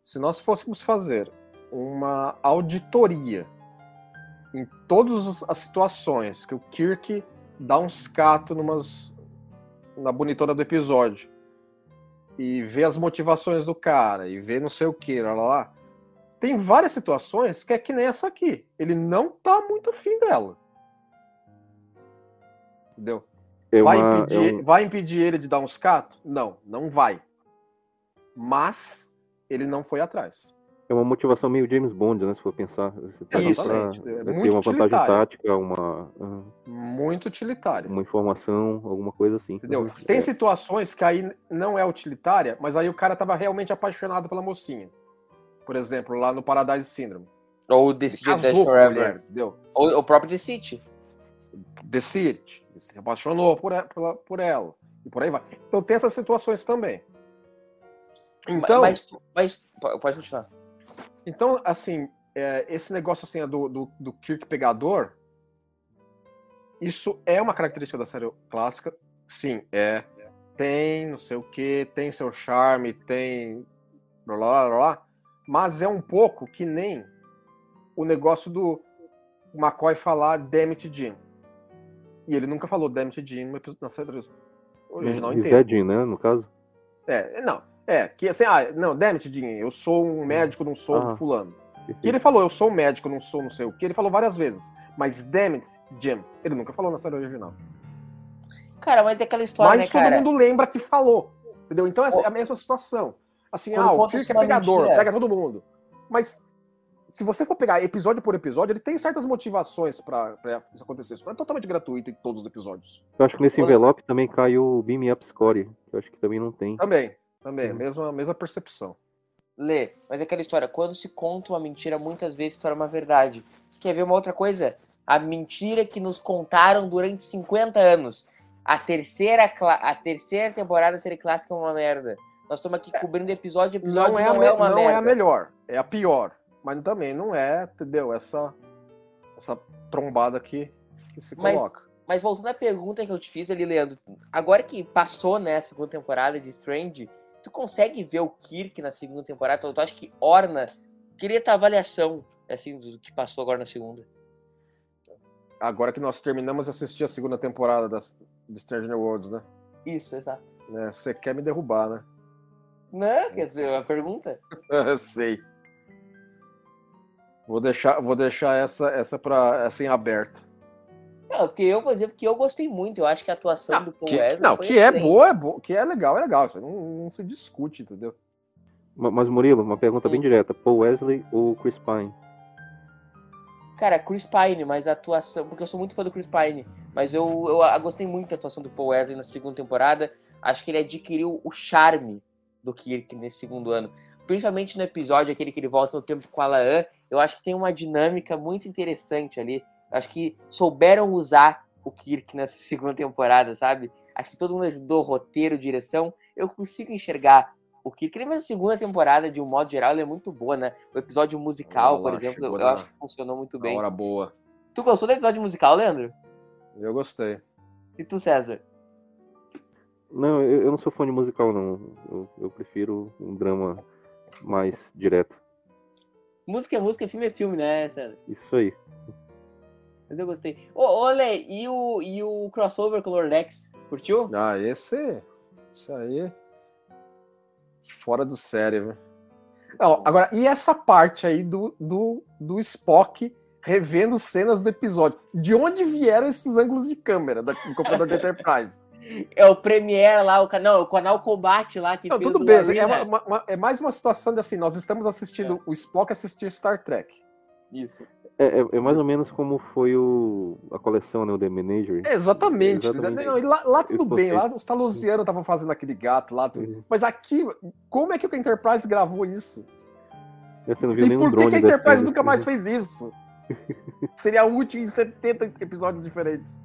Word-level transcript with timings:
se 0.02 0.18
nós 0.18 0.38
fôssemos 0.38 0.80
fazer 0.80 1.30
uma 1.72 2.36
auditoria 2.42 3.46
em 4.54 4.66
todas 4.88 5.42
as 5.48 5.58
situações 5.58 6.44
que 6.44 6.54
o 6.54 6.58
Kirk 6.58 7.24
dá 7.58 7.78
um 7.78 7.88
scato 7.88 8.54
numas, 8.54 9.12
na 9.96 10.10
bonitona 10.10 10.54
do 10.54 10.62
episódio 10.62 11.30
e 12.38 12.62
ver 12.62 12.84
as 12.84 12.96
motivações 12.96 13.64
do 13.64 13.74
cara, 13.74 14.28
e 14.28 14.40
ver 14.40 14.60
não 14.60 14.68
sei 14.68 14.86
o 14.86 14.94
que, 14.94 15.20
lá, 15.20 15.34
lá, 15.34 15.46
lá. 15.46 15.72
Tem 16.40 16.56
várias 16.56 16.92
situações 16.92 17.62
que 17.62 17.72
é 17.72 17.78
que 17.78 17.92
nem 17.92 18.06
essa 18.06 18.26
aqui. 18.26 18.66
Ele 18.78 18.94
não 18.94 19.30
tá 19.30 19.60
muito 19.68 19.90
afim 19.90 20.18
dela. 20.18 20.56
Entendeu? 22.92 23.24
É 23.70 23.82
vai, 23.82 23.98
impedir, 23.98 24.54
é 24.54 24.56
um... 24.56 24.62
vai 24.62 24.82
impedir 24.82 25.20
ele 25.20 25.38
de 25.38 25.46
dar 25.46 25.58
uns 25.58 25.76
catos? 25.76 26.18
Não, 26.24 26.56
não 26.64 26.88
vai. 26.88 27.22
Mas 28.34 29.12
ele 29.50 29.66
não 29.66 29.84
foi 29.84 30.00
atrás. 30.00 30.54
É 30.90 30.92
uma 30.92 31.04
motivação 31.04 31.48
meio 31.48 31.70
James 31.70 31.92
Bond, 31.92 32.26
né? 32.26 32.34
Se 32.34 32.42
for 32.42 32.52
pensar. 32.52 32.92
Isso, 33.38 33.64
pra, 33.64 33.76
é 33.76 34.24
tem 34.24 34.50
uma 34.50 34.60
vantagem 34.60 34.88
tática, 34.88 35.56
uma. 35.56 36.12
Muito 36.66 37.26
utilitária. 37.26 37.88
Uma 37.88 38.02
informação, 38.02 38.80
alguma 38.82 39.12
coisa 39.12 39.36
assim. 39.36 39.54
Entendeu? 39.54 39.86
Então, 39.86 40.04
tem 40.04 40.16
é. 40.16 40.20
situações 40.20 40.92
que 40.92 41.04
aí 41.04 41.30
não 41.48 41.78
é 41.78 41.84
utilitária, 41.84 42.58
mas 42.60 42.74
aí 42.74 42.88
o 42.88 42.94
cara 42.94 43.14
tava 43.14 43.36
realmente 43.36 43.72
apaixonado 43.72 44.28
pela 44.28 44.42
mocinha. 44.42 44.90
Por 45.64 45.76
exemplo, 45.76 46.16
lá 46.18 46.32
no 46.32 46.42
Paradise 46.42 46.90
Syndrome. 46.90 47.28
Ou 47.68 47.94
The 47.94 48.08
City 48.08 48.24
Dash 48.24 48.58
Forever. 48.58 48.90
Mulher, 48.90 49.16
entendeu? 49.24 49.56
Ou 49.72 49.96
o 49.96 50.02
próprio 50.02 50.28
The 50.32 50.38
City. 50.38 50.82
The 51.88 52.00
City. 52.00 52.66
Se 52.78 52.98
apaixonou 52.98 53.56
por, 53.56 53.80
por, 53.94 54.16
por 54.16 54.40
ela. 54.40 54.74
E 55.06 55.08
por 55.08 55.22
aí 55.22 55.30
vai. 55.30 55.42
Então 55.68 55.80
tem 55.80 55.94
essas 55.94 56.12
situações 56.12 56.64
também. 56.64 57.00
Então, 58.48 58.80
mas, 58.80 59.06
mas 59.32 59.64
pode 60.00 60.16
continuar. 60.16 60.48
Então, 61.26 61.60
assim, 61.64 62.08
é, 62.34 62.66
esse 62.68 62.92
negócio 62.92 63.24
assim 63.24 63.46
do, 63.46 63.68
do, 63.68 63.90
do 63.98 64.12
Kirk 64.12 64.46
pegador, 64.46 65.12
isso 66.80 67.20
é 67.26 67.40
uma 67.40 67.54
característica 67.54 67.98
da 67.98 68.06
série 68.06 68.30
clássica. 68.48 68.94
Sim, 69.28 69.62
é. 69.70 70.04
Tem 70.56 71.08
não 71.08 71.18
sei 71.18 71.36
o 71.36 71.42
que, 71.42 71.86
tem 71.94 72.10
seu 72.10 72.32
charme, 72.32 72.92
tem. 72.92 73.66
Blá, 74.26 74.36
blá, 74.36 74.68
blá, 74.68 74.76
blá, 74.76 75.06
mas 75.48 75.82
é 75.82 75.88
um 75.88 76.00
pouco 76.00 76.46
que 76.46 76.64
nem 76.64 77.04
o 77.96 78.04
negócio 78.04 78.50
do 78.50 78.82
McCoy 79.54 79.94
falar 79.94 80.38
Damn 80.38 80.70
it, 80.70 80.90
Jim. 80.92 81.14
E 82.28 82.36
ele 82.36 82.46
nunca 82.46 82.66
falou 82.66 82.88
Damn 82.88 83.08
it, 83.08 83.26
Jim 83.26 83.52
na 83.80 83.88
série 83.88 84.20
original 84.88 85.32
inteira. 85.32 85.66
Jim, 85.66 85.82
né, 85.82 86.04
no 86.04 86.18
caso? 86.18 86.46
É, 87.06 87.40
não. 87.42 87.62
É, 87.86 88.08
que 88.08 88.28
assim, 88.28 88.44
ah, 88.44 88.70
não, 88.74 88.94
Demet, 88.94 89.28
Dinho, 89.28 89.50
eu 89.50 89.70
sou 89.70 90.06
um 90.06 90.24
médico, 90.24 90.64
não 90.64 90.74
sou 90.74 90.96
ah, 90.96 91.16
fulano. 91.16 91.54
Que 92.00 92.08
ele 92.08 92.20
falou, 92.20 92.40
eu 92.40 92.48
sou 92.48 92.68
um 92.68 92.72
médico, 92.72 93.08
não 93.08 93.18
sou 93.18 93.42
não 93.42 93.50
sei 93.50 93.66
o 93.66 93.72
que, 93.72 93.84
ele 93.84 93.94
falou 93.94 94.10
várias 94.10 94.36
vezes. 94.36 94.62
Mas 94.96 95.22
Demet, 95.22 95.66
Jim, 95.98 96.22
ele 96.44 96.54
nunca 96.54 96.72
falou 96.72 96.90
na 96.90 96.98
série 96.98 97.16
original. 97.16 97.52
Cara, 98.80 99.02
mas 99.02 99.20
é 99.20 99.24
aquela 99.24 99.42
história, 99.42 99.70
Mas 99.70 99.86
né, 99.86 99.92
todo 99.92 100.02
cara? 100.02 100.16
mundo 100.16 100.36
lembra 100.36 100.66
que 100.66 100.78
falou, 100.78 101.32
entendeu? 101.64 101.86
Então 101.86 102.04
é 102.04 102.10
a 102.24 102.30
mesma 102.30 102.54
situação. 102.54 103.14
Assim, 103.52 103.74
Quando 103.74 103.88
ah, 103.88 103.92
o 103.92 104.08
Kirk 104.08 104.30
é 104.30 104.34
pegador, 104.34 104.80
mentira. 104.82 104.96
pega 104.96 105.12
todo 105.12 105.28
mundo. 105.28 105.62
Mas 106.08 106.44
se 107.08 107.24
você 107.24 107.44
for 107.44 107.56
pegar 107.56 107.82
episódio 107.82 108.22
por 108.22 108.34
episódio, 108.34 108.72
ele 108.72 108.80
tem 108.80 108.96
certas 108.96 109.26
motivações 109.26 110.00
para 110.00 110.62
isso 110.72 110.84
acontecer. 110.84 111.14
Isso 111.14 111.24
não 111.24 111.32
é 111.32 111.36
totalmente 111.36 111.66
gratuito 111.66 112.08
em 112.08 112.14
todos 112.14 112.42
os 112.42 112.46
episódios. 112.46 113.04
Eu 113.18 113.26
acho 113.26 113.36
que 113.36 113.42
nesse 113.42 113.60
envelope 113.60 114.04
também 114.04 114.28
caiu 114.28 114.64
o 114.64 114.82
Beam 114.82 115.12
Up 115.12 115.26
Score, 115.26 115.64
que 115.64 115.94
eu 115.94 115.98
acho 115.98 116.10
que 116.10 116.16
também 116.18 116.38
não 116.38 116.52
tem. 116.52 116.76
Também, 116.76 117.14
também, 117.40 117.72
mesma, 117.72 118.12
mesma 118.12 118.34
percepção. 118.34 118.94
Lê, 119.56 119.90
mas 120.08 120.20
é 120.20 120.24
aquela 120.24 120.40
história, 120.40 120.68
quando 120.68 120.94
se 120.94 121.08
conta 121.08 121.52
uma 121.52 121.60
mentira, 121.60 121.98
muitas 121.98 122.34
vezes 122.34 122.54
se 122.54 122.60
torna 122.60 122.76
uma 122.76 122.88
verdade. 122.88 123.44
Quer 123.78 123.94
ver 123.94 124.02
uma 124.02 124.14
outra 124.14 124.32
coisa? 124.32 124.76
A 125.06 125.18
mentira 125.18 125.84
que 125.84 126.00
nos 126.00 126.20
contaram 126.20 126.88
durante 126.88 127.22
50 127.22 127.78
anos. 127.78 128.26
A 128.64 128.78
terceira, 128.78 129.44
a 129.44 129.94
terceira 129.94 130.54
temporada 130.54 130.96
da 130.96 130.98
série 130.98 131.16
clássica 131.16 131.52
é 131.52 131.56
uma 131.56 131.74
merda. 131.74 132.16
Nós 132.48 132.58
estamos 132.58 132.78
aqui 132.78 132.90
cobrindo 132.98 133.30
episódio 133.30 133.78
episódio, 133.78 134.12
não 134.12 134.18
é, 134.18 134.24
não 134.24 134.42
é 134.42 134.52
uma 134.52 134.68
não 134.68 134.76
merda. 134.76 134.92
é 134.92 134.94
a 134.96 135.00
melhor, 135.00 135.50
é 135.68 135.78
a 135.78 135.84
pior. 135.84 136.32
Mas 136.62 136.80
também 136.82 137.14
não 137.14 137.34
é, 137.34 137.64
entendeu? 137.64 138.12
Essa, 138.12 138.54
essa 139.36 139.56
trombada 139.90 140.36
aqui 140.36 140.70
que 141.14 141.20
se 141.20 141.36
mas, 141.36 141.56
coloca. 141.56 141.82
Mas 142.06 142.22
voltando 142.22 142.48
à 142.48 142.54
pergunta 142.54 143.04
que 143.06 143.12
eu 143.12 143.18
te 143.18 143.30
fiz 143.30 143.50
ali, 143.50 143.64
Leandro, 143.64 143.98
agora 144.32 144.62
que 144.62 144.82
passou, 144.82 145.38
né, 145.38 145.56
a 145.56 145.62
segunda 145.62 145.88
temporada 145.88 146.40
de 146.40 146.48
Strange, 146.48 147.08
tu 147.42 147.50
consegue 147.50 148.02
ver 148.02 148.20
o 148.20 148.28
Kirk 148.28 148.80
na 148.80 148.92
segunda 148.92 149.22
temporada? 149.24 149.60
Tu, 149.60 149.72
tu 149.72 149.80
acha 149.80 149.94
que 149.94 150.12
orna? 150.20 150.66
Queria 151.16 151.42
tua 151.42 151.54
avaliação, 151.54 152.24
assim, 152.48 152.78
do 152.78 152.98
que 152.98 153.12
passou 153.12 153.42
agora 153.42 153.58
na 153.58 153.66
segunda. 153.66 154.06
Agora 155.60 155.92
que 155.92 156.00
nós 156.00 156.20
terminamos 156.20 156.66
de 156.66 156.70
assistir 156.70 157.04
a 157.04 157.08
segunda 157.08 157.36
temporada 157.36 157.88
das, 157.88 158.16
de 158.48 158.60
Stranger 158.60 158.96
Worlds, 158.96 159.30
né? 159.30 159.42
Isso, 159.84 160.16
exato. 160.16 160.42
É, 160.74 160.90
você 160.90 161.12
quer 161.12 161.34
me 161.34 161.42
derrubar, 161.42 161.90
né? 161.90 162.04
Não, 162.92 163.30
quer 163.32 163.46
dizer, 163.46 163.74
a 163.74 163.82
pergunta? 163.82 164.38
Sei. 164.98 165.38
Vou 167.46 167.60
deixar, 167.60 168.00
vou 168.00 168.16
deixar 168.16 168.54
essa, 168.56 168.88
essa, 168.90 169.18
pra, 169.18 169.64
essa 169.66 169.84
em 169.84 169.88
aberto. 169.88 170.42
Não, 171.40 171.48
porque 171.48 171.62
eu, 171.62 171.82
por 171.82 171.92
exemplo, 171.92 172.14
que 172.14 172.28
eu 172.28 172.36
gostei 172.36 172.68
muito. 172.68 172.98
Eu 172.98 173.06
acho 173.06 173.24
que 173.24 173.30
a 173.30 173.34
atuação 173.34 173.78
não, 173.78 173.86
do 173.86 173.92
Paul 173.92 174.10
que, 174.10 174.16
Wesley. 174.16 174.42
Não, 174.42 174.56
que 174.58 174.78
é 174.78 174.92
boa, 174.92 175.28
é 175.28 175.32
boa, 175.32 175.60
que 175.60 175.74
é 175.74 175.82
legal, 175.82 176.18
é 176.18 176.20
legal. 176.20 176.46
Isso 176.46 176.60
não, 176.60 176.70
não 177.04 177.10
se 177.10 177.24
discute, 177.24 177.82
entendeu? 177.82 178.14
Mas, 178.94 179.28
Murilo, 179.28 179.62
uma 179.62 179.78
pergunta 179.78 180.06
bem 180.06 180.20
direta: 180.20 180.52
Paul 180.52 180.78
Wesley 180.78 181.24
ou 181.32 181.56
Chris 181.56 181.78
Pine? 181.78 182.12
Cara, 183.78 183.98
Chris 183.98 184.24
Pine, 184.24 184.66
mas 184.66 184.86
a 184.86 184.92
atuação. 184.92 185.48
Porque 185.48 185.62
eu 185.62 185.66
sou 185.66 185.78
muito 185.78 185.94
fã 185.94 186.04
do 186.04 186.10
Chris 186.10 186.26
Pine. 186.26 186.66
Mas 186.94 187.14
eu, 187.14 187.24
eu 187.48 187.80
gostei 187.80 188.06
muito 188.06 188.28
da 188.28 188.36
atuação 188.36 188.62
do 188.62 188.68
Paul 188.68 188.88
Wesley 188.88 189.16
na 189.16 189.22
segunda 189.22 189.56
temporada. 189.56 190.12
Acho 190.42 190.62
que 190.62 190.70
ele 190.70 190.78
adquiriu 190.78 191.40
o 191.42 191.50
charme 191.50 192.22
do 192.62 192.74
Kirk 192.74 193.16
nesse 193.16 193.38
segundo 193.38 193.70
ano. 193.70 193.90
Principalmente 194.26 194.76
no 194.76 194.84
episódio 194.84 195.32
aquele 195.32 195.50
que 195.50 195.58
ele 195.58 195.68
volta 195.68 195.96
no 195.96 196.02
tempo 196.02 196.28
com 196.28 196.42
a 196.42 196.46
Laan. 196.46 196.84
Eu 197.10 197.18
acho 197.18 197.38
que 197.38 197.42
tem 197.42 197.54
uma 197.54 197.72
dinâmica 197.72 198.36
muito 198.36 198.68
interessante 198.68 199.40
ali 199.40 199.62
Acho 199.90 200.08
que 200.08 200.36
souberam 200.48 201.12
usar 201.12 201.64
o 201.84 201.90
Kirk 201.90 202.36
nessa 202.36 202.56
segunda 202.58 202.94
temporada, 202.94 203.54
sabe? 203.54 203.90
Acho 204.14 204.30
que 204.30 204.36
todo 204.36 204.54
mundo 204.54 204.64
ajudou, 204.64 205.02
roteiro, 205.02 205.58
direção. 205.58 206.12
Eu 206.36 206.48
consigo 206.48 206.92
enxergar 206.92 207.54
o 207.82 207.90
Kirk. 207.90 208.18
Nem 208.18 208.28
a 208.28 208.40
segunda 208.40 208.76
temporada, 208.76 209.30
de 209.30 209.40
um 209.40 209.46
modo 209.46 209.70
geral, 209.70 209.98
é 209.98 210.04
muito 210.04 210.30
boa, 210.30 210.56
né? 210.56 210.74
O 210.94 210.98
episódio 210.98 211.38
musical, 211.38 212.00
Olá, 212.00 212.10
por 212.10 212.14
exemplo, 212.14 212.44
eu, 212.44 212.56
eu 212.56 212.66
acho 212.66 212.86
que 212.86 212.98
funcionou 212.98 213.36
muito 213.36 213.58
bem. 213.58 213.76
hora 213.76 213.90
boa. 213.90 214.34
Tu 214.74 214.82
gostou 214.82 215.08
do 215.08 215.12
episódio 215.12 215.42
musical, 215.42 215.74
Leandro? 215.74 216.12
Eu 216.76 216.92
gostei. 216.92 217.40
E 217.98 218.04
tu, 218.04 218.20
César? 218.20 218.62
Não, 220.10 220.42
eu, 220.42 220.62
eu 220.62 220.70
não 220.70 220.78
sou 220.78 220.92
fã 220.92 221.04
de 221.06 221.12
musical, 221.12 221.52
não. 221.52 221.94
Eu, 222.10 222.28
eu 222.38 222.50
prefiro 222.50 223.12
um 223.20 223.34
drama 223.34 223.76
mais 224.42 224.76
direto. 224.94 225.34
Música 226.46 226.76
é 226.76 226.80
música, 226.80 227.08
filme 227.08 227.26
é 227.26 227.30
filme, 227.30 227.56
né, 227.56 227.88
César? 227.88 228.16
Isso 228.26 228.56
aí. 228.56 228.72
Mas 230.10 230.18
eu 230.18 230.26
gostei. 230.26 230.68
Ô, 230.74 230.82
olha, 230.82 231.32
e 231.32 231.68
o, 231.68 232.02
e 232.02 232.20
o 232.20 232.50
crossover 232.50 233.00
com 233.00 233.10
o 233.10 233.12
Lordex? 233.12 233.70
Curtiu? 233.88 234.28
Ah, 234.34 234.58
esse. 234.58 235.22
Isso 235.70 235.94
aí. 235.94 236.30
Fora 237.80 238.24
do 238.24 238.36
sério, 238.36 238.88
velho. 238.88 238.98
Não, 239.78 240.02
agora, 240.04 240.28
e 240.32 240.48
essa 240.48 240.74
parte 240.74 241.28
aí 241.28 241.44
do, 241.44 241.76
do, 241.78 242.24
do 242.40 242.58
Spock 242.58 243.34
revendo 243.62 244.18
cenas 244.18 244.60
do 244.60 244.68
episódio? 244.68 245.20
De 245.32 245.54
onde 245.54 245.84
vieram 245.84 246.28
esses 246.28 246.56
ângulos 246.56 246.88
de 246.88 246.96
câmera 246.96 247.40
do 247.40 247.54
computador 247.76 248.06
da 248.08 248.16
Enterprise? 248.16 248.74
É 249.34 249.46
o 249.46 249.56
Premiere 249.56 250.22
lá, 250.22 250.42
o 250.42 250.46
canal, 250.46 250.82
o 250.82 250.86
canal 250.86 251.20
Combate 251.20 251.80
lá 251.80 251.96
que 251.96 252.06
Não, 252.06 252.20
tudo 252.20 252.44
bem, 252.44 252.56
é, 252.78 252.84
uma, 252.84 253.22
uma, 253.22 253.44
é, 253.48 253.56
mais 253.56 253.80
uma 253.80 253.90
situação 253.90 254.34
de 254.34 254.40
assim, 254.40 254.58
nós 254.58 254.76
estamos 254.76 255.06
assistindo 255.06 255.56
é. 255.56 255.60
o 255.64 255.72
Spock 255.72 256.12
assistir 256.12 256.52
Star 256.52 256.84
Trek. 256.84 257.10
Isso. 257.72 258.04
É, 258.38 258.60
é, 258.60 258.66
é, 258.72 258.80
mais 258.80 258.96
ou 258.96 259.04
menos 259.04 259.30
como 259.30 259.58
foi 259.58 259.94
o, 259.94 260.56
a 260.72 260.78
coleção, 260.78 261.26
né? 261.26 261.32
O 261.32 261.38
The 261.38 261.48
Manager. 261.48 262.02
É, 262.06 262.14
exatamente. 262.14 262.86
exatamente. 262.86 263.24
Não, 263.24 263.48
lá, 263.48 263.62
lá, 263.64 263.84
tudo 263.84 264.04
bem, 264.04 264.32
lá 264.32 264.46
os 264.46 264.64
Talusianos 264.64 265.24
estavam 265.24 265.44
fazendo 265.44 265.70
aquele 265.70 265.94
gato 265.94 266.34
lá. 266.34 266.50
Uhum. 266.56 266.82
Mas 266.88 267.02
aqui, 267.02 267.46
como 267.90 268.14
é 268.14 268.18
que 268.18 268.26
o 268.26 268.34
Enterprise 268.34 268.88
gravou 268.88 269.26
isso? 269.26 269.64
Você 270.66 270.86
não 270.86 270.94
viu 270.94 271.04
e 271.04 271.08
nenhum 271.10 271.30
por 271.30 271.38
que, 271.38 271.48
que 271.50 271.56
a 271.56 271.58
Enterprise 271.58 272.04
nunca 272.04 272.22
mais 272.22 272.42
fez 272.42 272.64
isso? 272.66 273.12
Seria 274.16 274.44
útil 274.44 274.80
em 274.80 274.86
70 274.86 275.52
episódios 275.60 276.02
diferentes. 276.02 276.56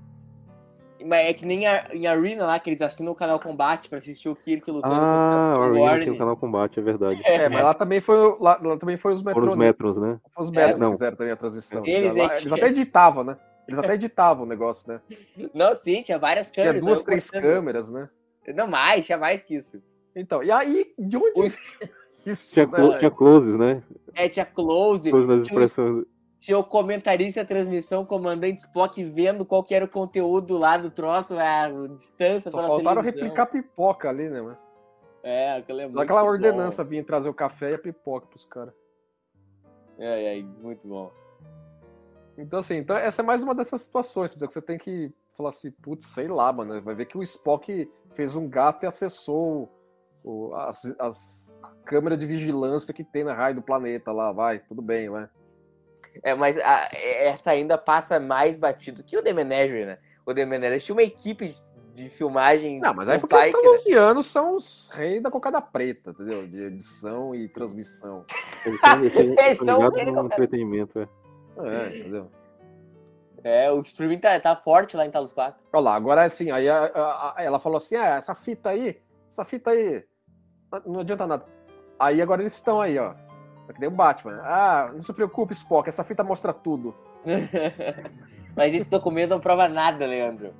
Mas 1.05 1.27
é 1.27 1.33
que 1.33 1.45
nem 1.45 1.67
a, 1.67 1.87
em 1.93 2.07
Arena 2.07 2.47
lá, 2.47 2.59
que 2.59 2.67
eles 2.67 2.81
assinam 2.81 3.11
o 3.11 3.15
canal 3.15 3.39
Combate 3.39 3.87
pra 3.87 3.99
assistir 3.99 4.27
o 4.27 4.35
Kirk 4.35 4.69
lutando 4.71 4.95
ah, 4.95 5.53
contra 5.55 5.79
o 5.79 5.85
Arena 5.85 6.05
tem 6.05 6.13
o 6.13 6.17
canal 6.17 6.35
Combate, 6.35 6.79
é 6.79 6.81
verdade. 6.81 7.21
É, 7.23 7.43
é 7.43 7.49
mas 7.49 7.63
lá 7.63 7.73
também 7.75 8.01
foi, 8.01 8.17
lá, 8.39 8.59
lá 8.59 8.75
também 8.75 8.97
foi 8.97 9.13
os 9.13 9.21
Metros. 9.21 9.51
os 9.51 9.55
Metros, 9.55 9.97
né? 9.97 10.19
Os 10.35 10.49
Metros 10.49 10.81
é, 10.81 10.85
que 10.85 10.91
fizeram 10.91 11.17
também 11.17 11.33
a 11.33 11.35
transmissão. 11.35 11.83
Eles, 11.85 12.15
lá, 12.15 12.37
eles 12.37 12.51
até 12.51 12.67
editavam, 12.67 13.23
né? 13.23 13.37
Eles 13.67 13.79
até 13.79 13.93
editavam 13.93 14.45
o 14.45 14.47
negócio, 14.47 14.91
né? 14.91 14.99
Não, 15.53 15.75
sim, 15.75 16.01
tinha 16.01 16.17
várias 16.17 16.49
câmeras. 16.49 16.81
Tinha 16.81 16.93
duas, 16.93 17.03
três 17.03 17.29
câmeras, 17.29 17.89
né? 17.91 18.09
Não 18.55 18.67
mais, 18.67 19.05
tinha 19.05 19.17
mais 19.17 19.43
que 19.43 19.55
isso. 19.55 19.79
Então, 20.15 20.41
e 20.41 20.51
aí, 20.51 20.91
de 20.97 21.17
onde... 21.17 21.33
Isso, 22.25 22.55
tinha, 22.55 22.65
né? 22.65 22.97
tinha 22.97 23.11
closes, 23.11 23.55
né? 23.55 23.83
É, 24.15 24.27
tinha 24.27 24.47
close. 24.47 25.11
Close 25.11 25.27
nas 25.27 25.45
expressões 25.45 26.05
tinha 26.45 26.59
o 26.59 26.63
comentarista 26.63 27.41
da 27.41 27.47
transmissão, 27.47 28.03
o 28.03 28.05
comandante 28.05 28.59
Spock, 28.59 29.03
vendo 29.03 29.43
qual 29.43 29.63
que 29.63 29.73
era 29.73 29.83
o 29.83 29.89
conteúdo 29.89 30.59
lá 30.59 30.77
do 30.77 30.91
troço, 30.91 31.35
a 31.39 31.67
distância 31.95 32.51
Só 32.51 32.61
faltaram 32.61 33.01
televisão. 33.01 33.23
replicar 33.23 33.47
pipoca 33.47 34.09
ali, 34.09 34.29
né, 34.29 34.39
mano? 34.39 34.57
É, 35.23 35.57
aquela 35.57 35.81
é 35.81 35.91
Aquela 35.97 36.23
ordenança 36.23 36.83
vinha 36.83 37.03
trazer 37.03 37.29
o 37.29 37.33
café 37.33 37.71
e 37.71 37.73
a 37.73 37.79
pipoca 37.79 38.27
pros 38.27 38.45
caras. 38.45 38.75
É, 39.97 40.37
é, 40.37 40.43
muito 40.43 40.87
bom. 40.87 41.11
Então, 42.37 42.59
assim, 42.59 42.75
então 42.75 42.95
essa 42.95 43.23
é 43.23 43.25
mais 43.25 43.41
uma 43.41 43.55
dessas 43.55 43.81
situações, 43.81 44.29
entendeu? 44.29 44.47
Que 44.47 44.53
você 44.53 44.61
tem 44.61 44.77
que 44.77 45.11
falar 45.35 45.49
assim, 45.49 45.71
putz, 45.71 46.05
sei 46.09 46.27
lá, 46.27 46.53
mano. 46.53 46.79
Vai 46.83 46.93
ver 46.93 47.07
que 47.07 47.17
o 47.17 47.23
Spock 47.23 47.91
fez 48.13 48.35
um 48.35 48.47
gato 48.47 48.83
e 48.83 48.85
acessou 48.85 49.73
o, 50.23 50.53
as, 50.53 50.85
as 50.99 51.49
câmeras 51.85 52.19
de 52.19 52.27
vigilância 52.27 52.93
que 52.93 53.03
tem 53.03 53.23
na 53.23 53.33
raio 53.33 53.55
do 53.55 53.61
planeta 53.63 54.11
lá, 54.11 54.31
vai, 54.31 54.59
tudo 54.59 54.83
bem, 54.83 55.09
vai. 55.09 55.27
É, 56.23 56.33
mas 56.33 56.57
a, 56.57 56.89
essa 56.91 57.51
ainda 57.51 57.77
passa 57.77 58.19
mais 58.19 58.57
batido 58.57 59.03
que 59.03 59.17
o 59.17 59.23
The 59.23 59.33
Menagerie, 59.33 59.85
né? 59.85 59.97
O 60.25 60.33
The 60.33 60.45
Menagerie 60.45 60.81
tinha 60.81 60.95
uma 60.95 61.03
equipe 61.03 61.55
de 61.93 62.09
filmagem. 62.09 62.79
Não, 62.79 62.93
mas 62.93 63.07
é 63.07 63.17
porque 63.17 63.35
os 63.35 63.51
talusianos 63.51 64.25
né? 64.27 64.31
são 64.31 64.55
os 64.55 64.89
reis 64.93 65.23
da 65.23 65.31
cocada 65.31 65.61
preta, 65.61 66.11
entendeu? 66.11 66.45
De 66.45 66.63
edição 66.63 67.33
e 67.33 67.47
transmissão. 67.47 68.25
Eles 68.65 68.79
são 69.63 69.79
no 69.79 70.25
entretenimento, 70.25 70.99
é. 70.99 71.07
É, 71.57 71.99
entendeu? 71.99 72.29
É, 73.43 73.71
o 73.71 73.79
streaming 73.81 74.17
tá, 74.17 74.39
tá 74.39 74.55
forte 74.55 74.97
lá 74.97 75.05
em 75.05 75.11
Talos 75.11 75.31
4. 75.31 75.61
Olha 75.71 75.83
lá, 75.83 75.95
agora 75.95 76.23
assim, 76.23 76.49
aí 76.51 76.67
a, 76.67 76.85
a, 76.85 77.33
a, 77.37 77.43
ela 77.43 77.59
falou 77.59 77.77
assim: 77.77 77.95
ah, 77.95 78.15
essa 78.15 78.33
fita 78.33 78.71
aí, 78.71 78.99
essa 79.29 79.45
fita 79.45 79.69
aí, 79.69 80.03
não 80.85 81.01
adianta 81.01 81.27
nada. 81.27 81.45
Aí 81.97 82.21
agora 82.21 82.41
eles 82.41 82.55
estão 82.55 82.81
aí, 82.81 82.97
ó. 82.97 83.13
Tá 83.68 83.74
que 83.74 83.80
nem 83.80 83.89
o 83.89 83.91
Batman. 83.91 84.41
Ah, 84.43 84.91
não 84.93 85.01
se 85.01 85.13
preocupe, 85.13 85.53
Spock, 85.53 85.88
essa 85.89 86.03
fita 86.03 86.24
mostra 86.24 86.53
tudo. 86.53 86.95
Mas 88.55 88.74
esse 88.74 88.89
documento 88.89 89.32
não 89.32 89.39
prova 89.39 89.68
nada, 89.68 90.05
Leandro. 90.05 90.53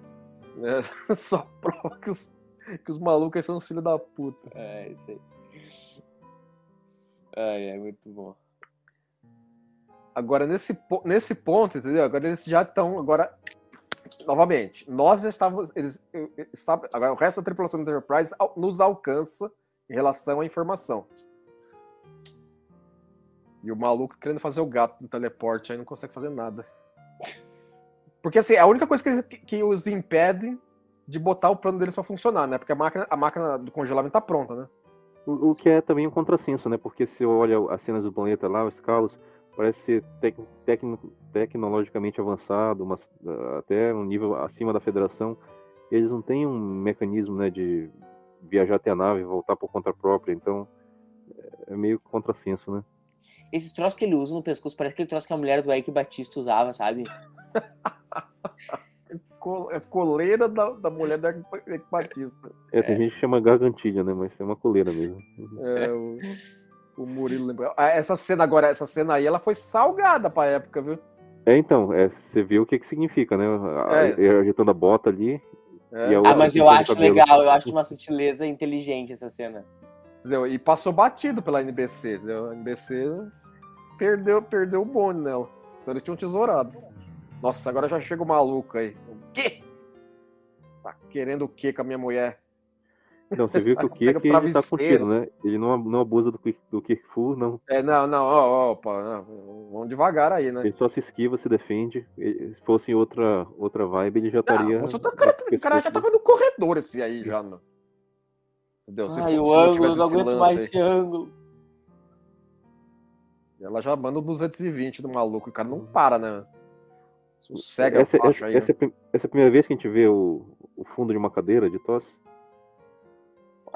É, 0.64 1.16
só 1.16 1.48
prova 1.62 1.98
que 1.98 2.10
os, 2.10 2.32
que 2.84 2.92
os 2.92 3.00
malucos 3.00 3.46
são 3.46 3.58
os 3.58 3.68
filhos 3.68 3.84
da 3.84 3.98
puta. 3.98 4.50
É, 4.54 4.90
isso 4.90 5.12
aí. 5.12 5.22
Ai, 7.38 7.70
é 7.70 7.78
muito 7.78 8.10
bom. 8.10 8.36
Agora, 10.14 10.48
nesse, 10.48 10.78
nesse 11.04 11.36
ponto, 11.36 11.78
entendeu? 11.78 12.04
Agora 12.04 12.26
eles 12.26 12.46
já 12.46 12.62
estão. 12.62 12.98
Agora, 12.98 13.38
novamente, 14.26 14.90
nós 14.90 15.24
estávamos. 15.24 15.72
Eles, 15.76 16.00
está, 16.54 16.80
agora, 16.94 17.12
o 17.12 17.16
resto 17.16 17.42
da 17.42 17.46
tripulação 17.46 17.84
da 17.84 17.92
Enterprise 17.92 18.34
nos 18.56 18.80
alcança 18.80 19.52
em 19.90 19.94
relação 19.94 20.40
à 20.40 20.46
informação. 20.46 21.06
E 23.66 23.72
o 23.72 23.76
maluco 23.76 24.16
querendo 24.22 24.40
fazer 24.40 24.62
o 24.62 24.66
gato 24.66 25.02
no 25.02 25.08
teleporte 25.08 25.72
aí 25.72 25.78
não 25.78 25.84
consegue 25.84 26.14
fazer 26.14 26.30
nada. 26.30 26.66
Porque 28.22 28.38
assim, 28.38 28.54
é 28.54 28.60
a 28.60 28.66
única 28.68 28.86
coisa 28.86 29.24
que, 29.24 29.38
que 29.38 29.64
os 29.64 29.88
impede 29.88 30.56
de 31.08 31.18
botar 31.18 31.50
o 31.50 31.56
plano 31.56 31.80
deles 31.80 31.96
para 31.96 32.04
funcionar, 32.04 32.48
né? 32.48 32.60
Porque 32.60 32.72
a 32.72 32.76
máquina, 32.76 33.08
a 33.10 33.18
máquina 33.18 33.58
do 33.58 33.72
congelamento 33.72 34.14
tá 34.14 34.22
pronta, 34.22 34.56
né? 34.56 34.68
O, 35.26 35.52
o, 35.52 35.56
que 35.56 35.68
é 35.68 35.82
também 35.82 36.06
um 36.06 36.12
contrassenso, 36.12 36.70
né? 36.70 36.78
Porque 36.78 37.08
se 37.08 37.26
olha 37.26 37.58
as 37.72 37.82
cenas 37.82 38.04
do 38.04 38.14
planeta 38.14 38.48
lá, 38.48 38.64
os 38.64 38.80
Kalos, 38.80 39.18
parece 39.58 39.80
ser 39.82 40.04
tec, 40.22 40.38
tec, 40.64 40.82
tecnologicamente 41.34 42.22
avançado, 42.22 42.86
mas 42.86 43.00
até 43.58 43.92
um 43.94 44.06
nível 44.06 44.36
acima 44.36 44.72
da 44.72 44.80
Federação. 44.80 45.36
Eles 45.92 46.10
não 46.10 46.22
têm 46.22 46.46
um 46.46 46.60
mecanismo, 46.60 47.36
né, 47.36 47.50
de 47.50 47.90
viajar 48.44 48.76
até 48.76 48.92
a 48.92 48.96
nave 48.96 49.22
e 49.22 49.24
voltar 49.24 49.56
por 49.56 49.70
conta 49.72 49.92
própria, 49.92 50.34
então 50.34 50.68
é 51.68 51.76
meio 51.76 52.00
contrassenso, 52.00 52.72
né? 52.72 52.84
Esses 53.52 53.72
troços 53.72 53.98
que 53.98 54.06
ele 54.06 54.16
usa 54.16 54.36
no 54.36 54.44
pescoço 54.44 54.76
parece 54.76 54.94
aquele 54.94 55.08
troço 55.08 55.28
que 55.28 55.34
a 55.34 55.38
mulher 55.38 55.62
do 55.62 55.74
Ike 55.74 55.92
Batista 55.92 56.40
usava, 56.40 56.74
sabe? 56.74 57.04
é 59.72 59.80
coleira 59.80 60.50
da, 60.50 60.72
da 60.72 60.90
mulher 60.90 61.18
da 61.18 61.34
Batista. 61.92 62.52
É, 62.72 62.82
tem 62.82 62.96
é. 62.96 62.98
gente 62.98 63.14
que 63.14 63.20
chama 63.20 63.40
gargantilha, 63.40 64.04
né? 64.04 64.14
Mas 64.14 64.32
é 64.40 64.44
uma 64.44 64.56
coleira 64.56 64.92
mesmo. 64.92 65.22
É, 65.62 65.92
o, 65.92 66.18
o 66.98 67.06
Murilo 67.06 67.46
lembra. 67.46 67.74
Ah, 67.78 67.90
essa 67.90 68.16
cena 68.16 68.44
agora, 68.44 68.68
essa 68.68 68.88
cena 68.88 69.16
aí, 69.16 69.26
ela 69.26 69.40
foi 69.40 69.54
salgada 69.54 70.30
pra 70.30 70.46
época, 70.46 70.82
viu? 70.82 71.00
É, 71.46 71.56
então, 71.56 71.94
é, 71.94 72.10
você 72.10 72.42
vê 72.42 72.58
o 72.58 72.66
que 72.66 72.80
que 72.80 72.88
significa, 72.88 73.38
né? 73.38 73.46
É. 74.18 74.40
Ajeitando 74.40 74.72
a 74.72 74.74
bota 74.74 75.10
ali. 75.10 75.40
É. 75.92 76.16
ah, 76.26 76.36
mas 76.36 76.56
eu 76.56 76.68
acho 76.68 77.00
legal, 77.00 77.42
eu 77.42 77.50
acho 77.50 77.70
uma 77.70 77.84
sutileza 77.84 78.46
inteligente 78.46 79.14
essa 79.14 79.30
cena. 79.30 79.64
Entendeu? 80.26 80.48
E 80.48 80.58
passou 80.58 80.92
batido 80.92 81.40
pela 81.40 81.62
NBC, 81.62 82.16
entendeu? 82.16 82.50
A 82.50 82.56
NBC 82.56 83.28
perdeu, 83.96 84.42
perdeu 84.42 84.82
o 84.82 84.86
bonde 84.86 85.20
nela. 85.20 85.48
Senão 85.78 85.94
eles 85.94 86.02
tinham 86.02 86.18
tesourado. 86.18 86.76
Nossa, 87.44 87.70
agora 87.70 87.88
já 87.88 88.02
chega 88.02 88.24
o 88.24 88.28
maluco 88.28 88.76
aí. 88.76 88.98
O 89.08 89.32
quê? 89.32 89.62
Tá 90.82 90.96
querendo 91.12 91.44
o 91.44 91.48
quê 91.48 91.72
com 91.72 91.84
a 91.84 91.86
minha 91.86 92.00
mulher? 92.00 92.40
Não, 93.38 93.48
você 93.48 93.62
viu 93.62 93.78
que 93.78 93.86
o 93.86 93.90
Kirk 93.94 94.28
ele 94.28 94.52
tá 94.52 94.64
curtindo, 94.64 95.06
né? 95.06 95.28
Ele 95.44 95.60
não, 95.60 95.78
não 95.78 96.00
abusa 96.00 96.32
do, 96.32 96.40
do 96.72 96.82
Kirk 96.82 97.04
Full, 97.14 97.36
não. 97.38 97.62
É, 97.70 97.84
não, 97.84 98.08
não, 98.08 98.24
ó, 98.24 98.72
opa, 98.72 99.04
não, 99.04 99.70
vamos 99.72 99.90
devagar 99.90 100.32
aí, 100.32 100.52
né? 100.52 100.62
Ele 100.62 100.74
só 100.74 100.90
se 100.90 101.02
esquiva, 101.02 101.38
se 101.38 101.48
defende. 101.48 102.04
Se 102.18 102.56
fosse 102.66 102.90
em 102.90 102.96
outra, 102.96 103.46
outra 103.60 103.86
vibe, 103.86 104.22
ele 104.22 104.32
já 104.32 104.40
estaria. 104.40 104.80
Não, 104.80 104.86
o 104.86 105.00
cara, 105.00 105.38
o 105.52 105.60
cara 105.60 105.82
já 105.82 105.92
tava 105.92 106.10
no 106.10 106.20
corredor 106.20 106.78
esse 106.78 107.00
aí 107.00 107.24
já. 107.24 107.44
Entendeu? 108.88 109.10
Se 109.10 109.20
Ai, 109.20 109.40
o 109.40 109.54
ângulo, 109.54 109.86
eu 109.86 109.96
não 109.96 110.06
aguento 110.06 110.38
mais 110.38 110.64
esse 110.64 110.78
ângulo. 110.78 111.34
Ela 113.60 113.82
já 113.82 113.96
manda 113.96 114.20
o 114.20 114.22
220 114.22 115.02
do 115.02 115.10
maluco, 115.10 115.50
o 115.50 115.54
cara 115.54 115.68
não 115.68 115.86
para, 115.86 116.20
né? 116.20 116.46
Sossega 117.40 118.02
essa, 118.02 118.18
essa, 118.18 118.46
aí, 118.46 118.56
essa, 118.56 118.76
né? 118.80 118.92
essa 119.12 119.26
é 119.26 119.28
a 119.28 119.30
primeira 119.30 119.52
vez 119.52 119.66
que 119.66 119.74
a 119.74 119.76
gente 119.76 119.88
vê 119.88 120.08
o, 120.08 120.46
o 120.76 120.84
fundo 120.84 121.12
de 121.12 121.18
uma 121.18 121.32
cadeira 121.32 121.70
de 121.70 121.80
tosse? 121.80 122.08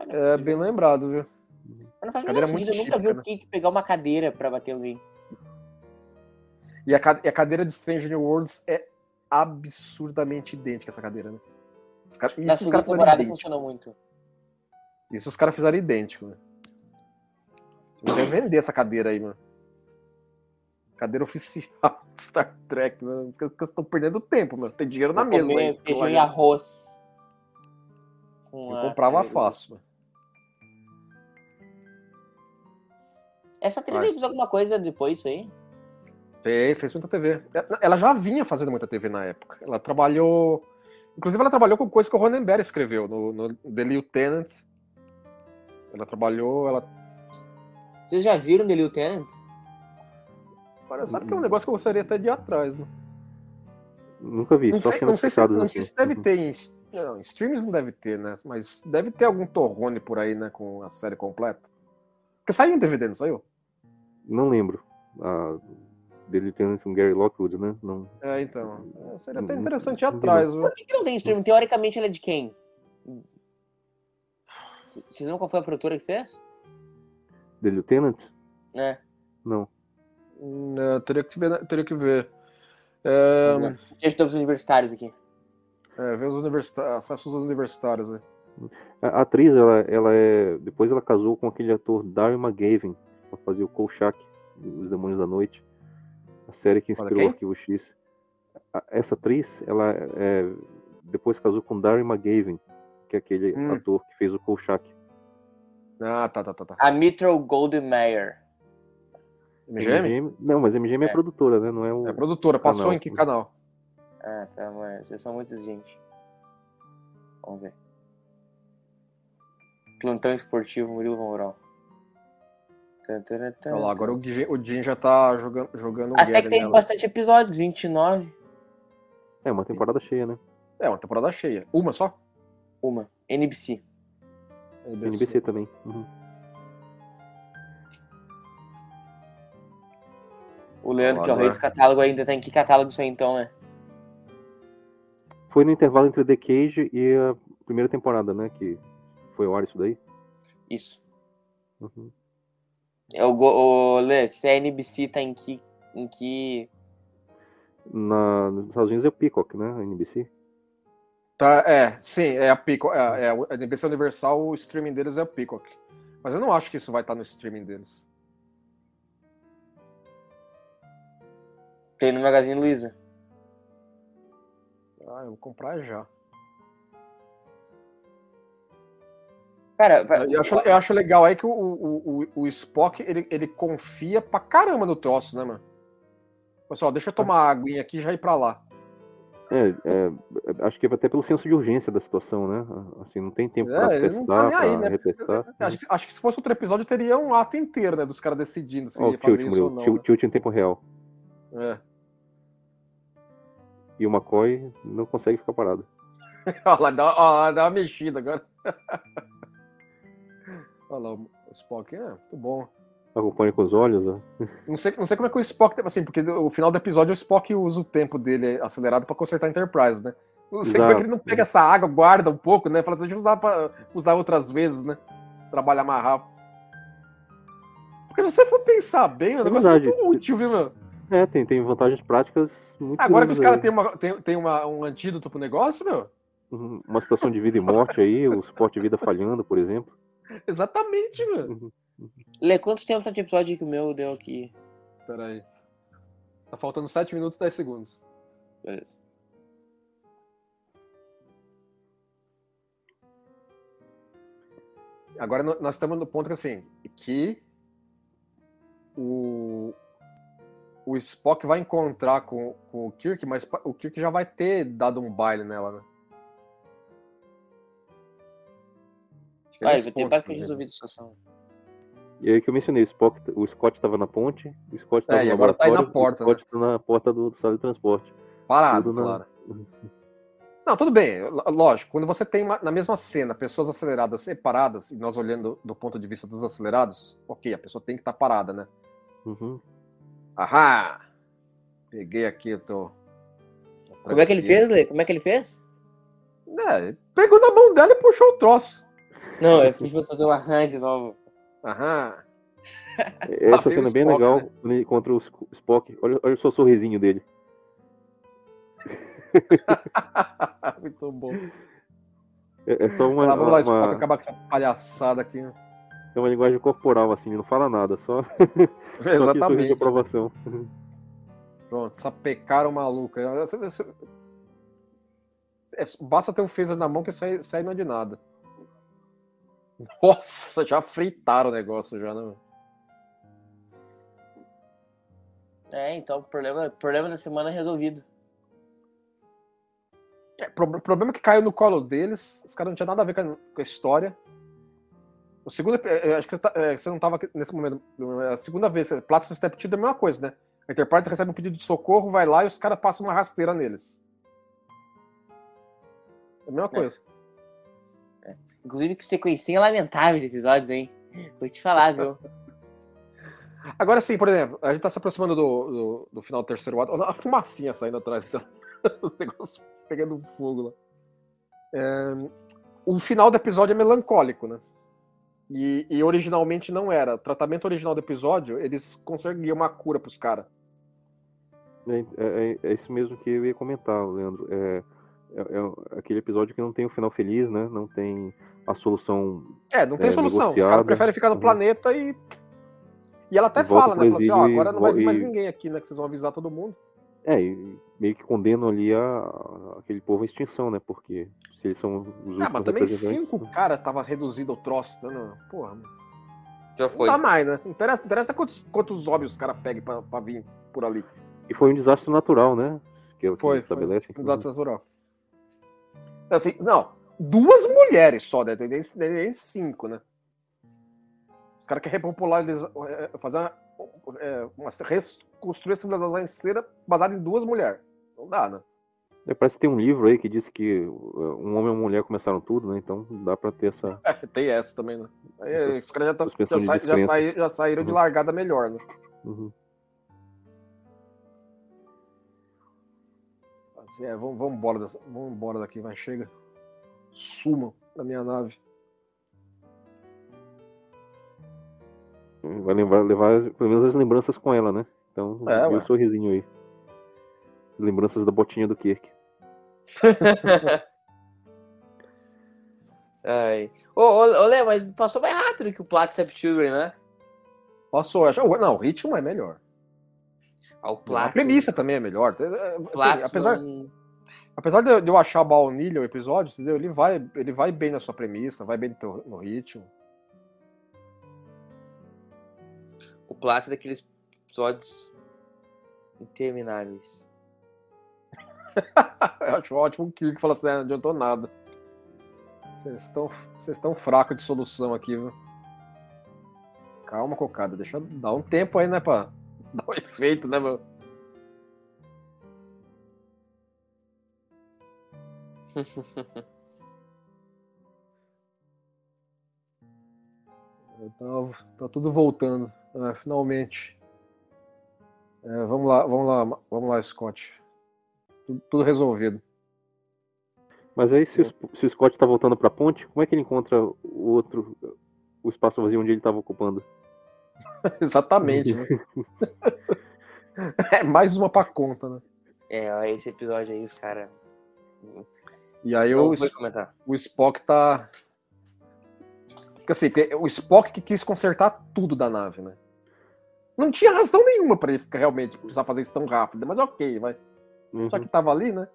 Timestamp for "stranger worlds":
7.72-8.64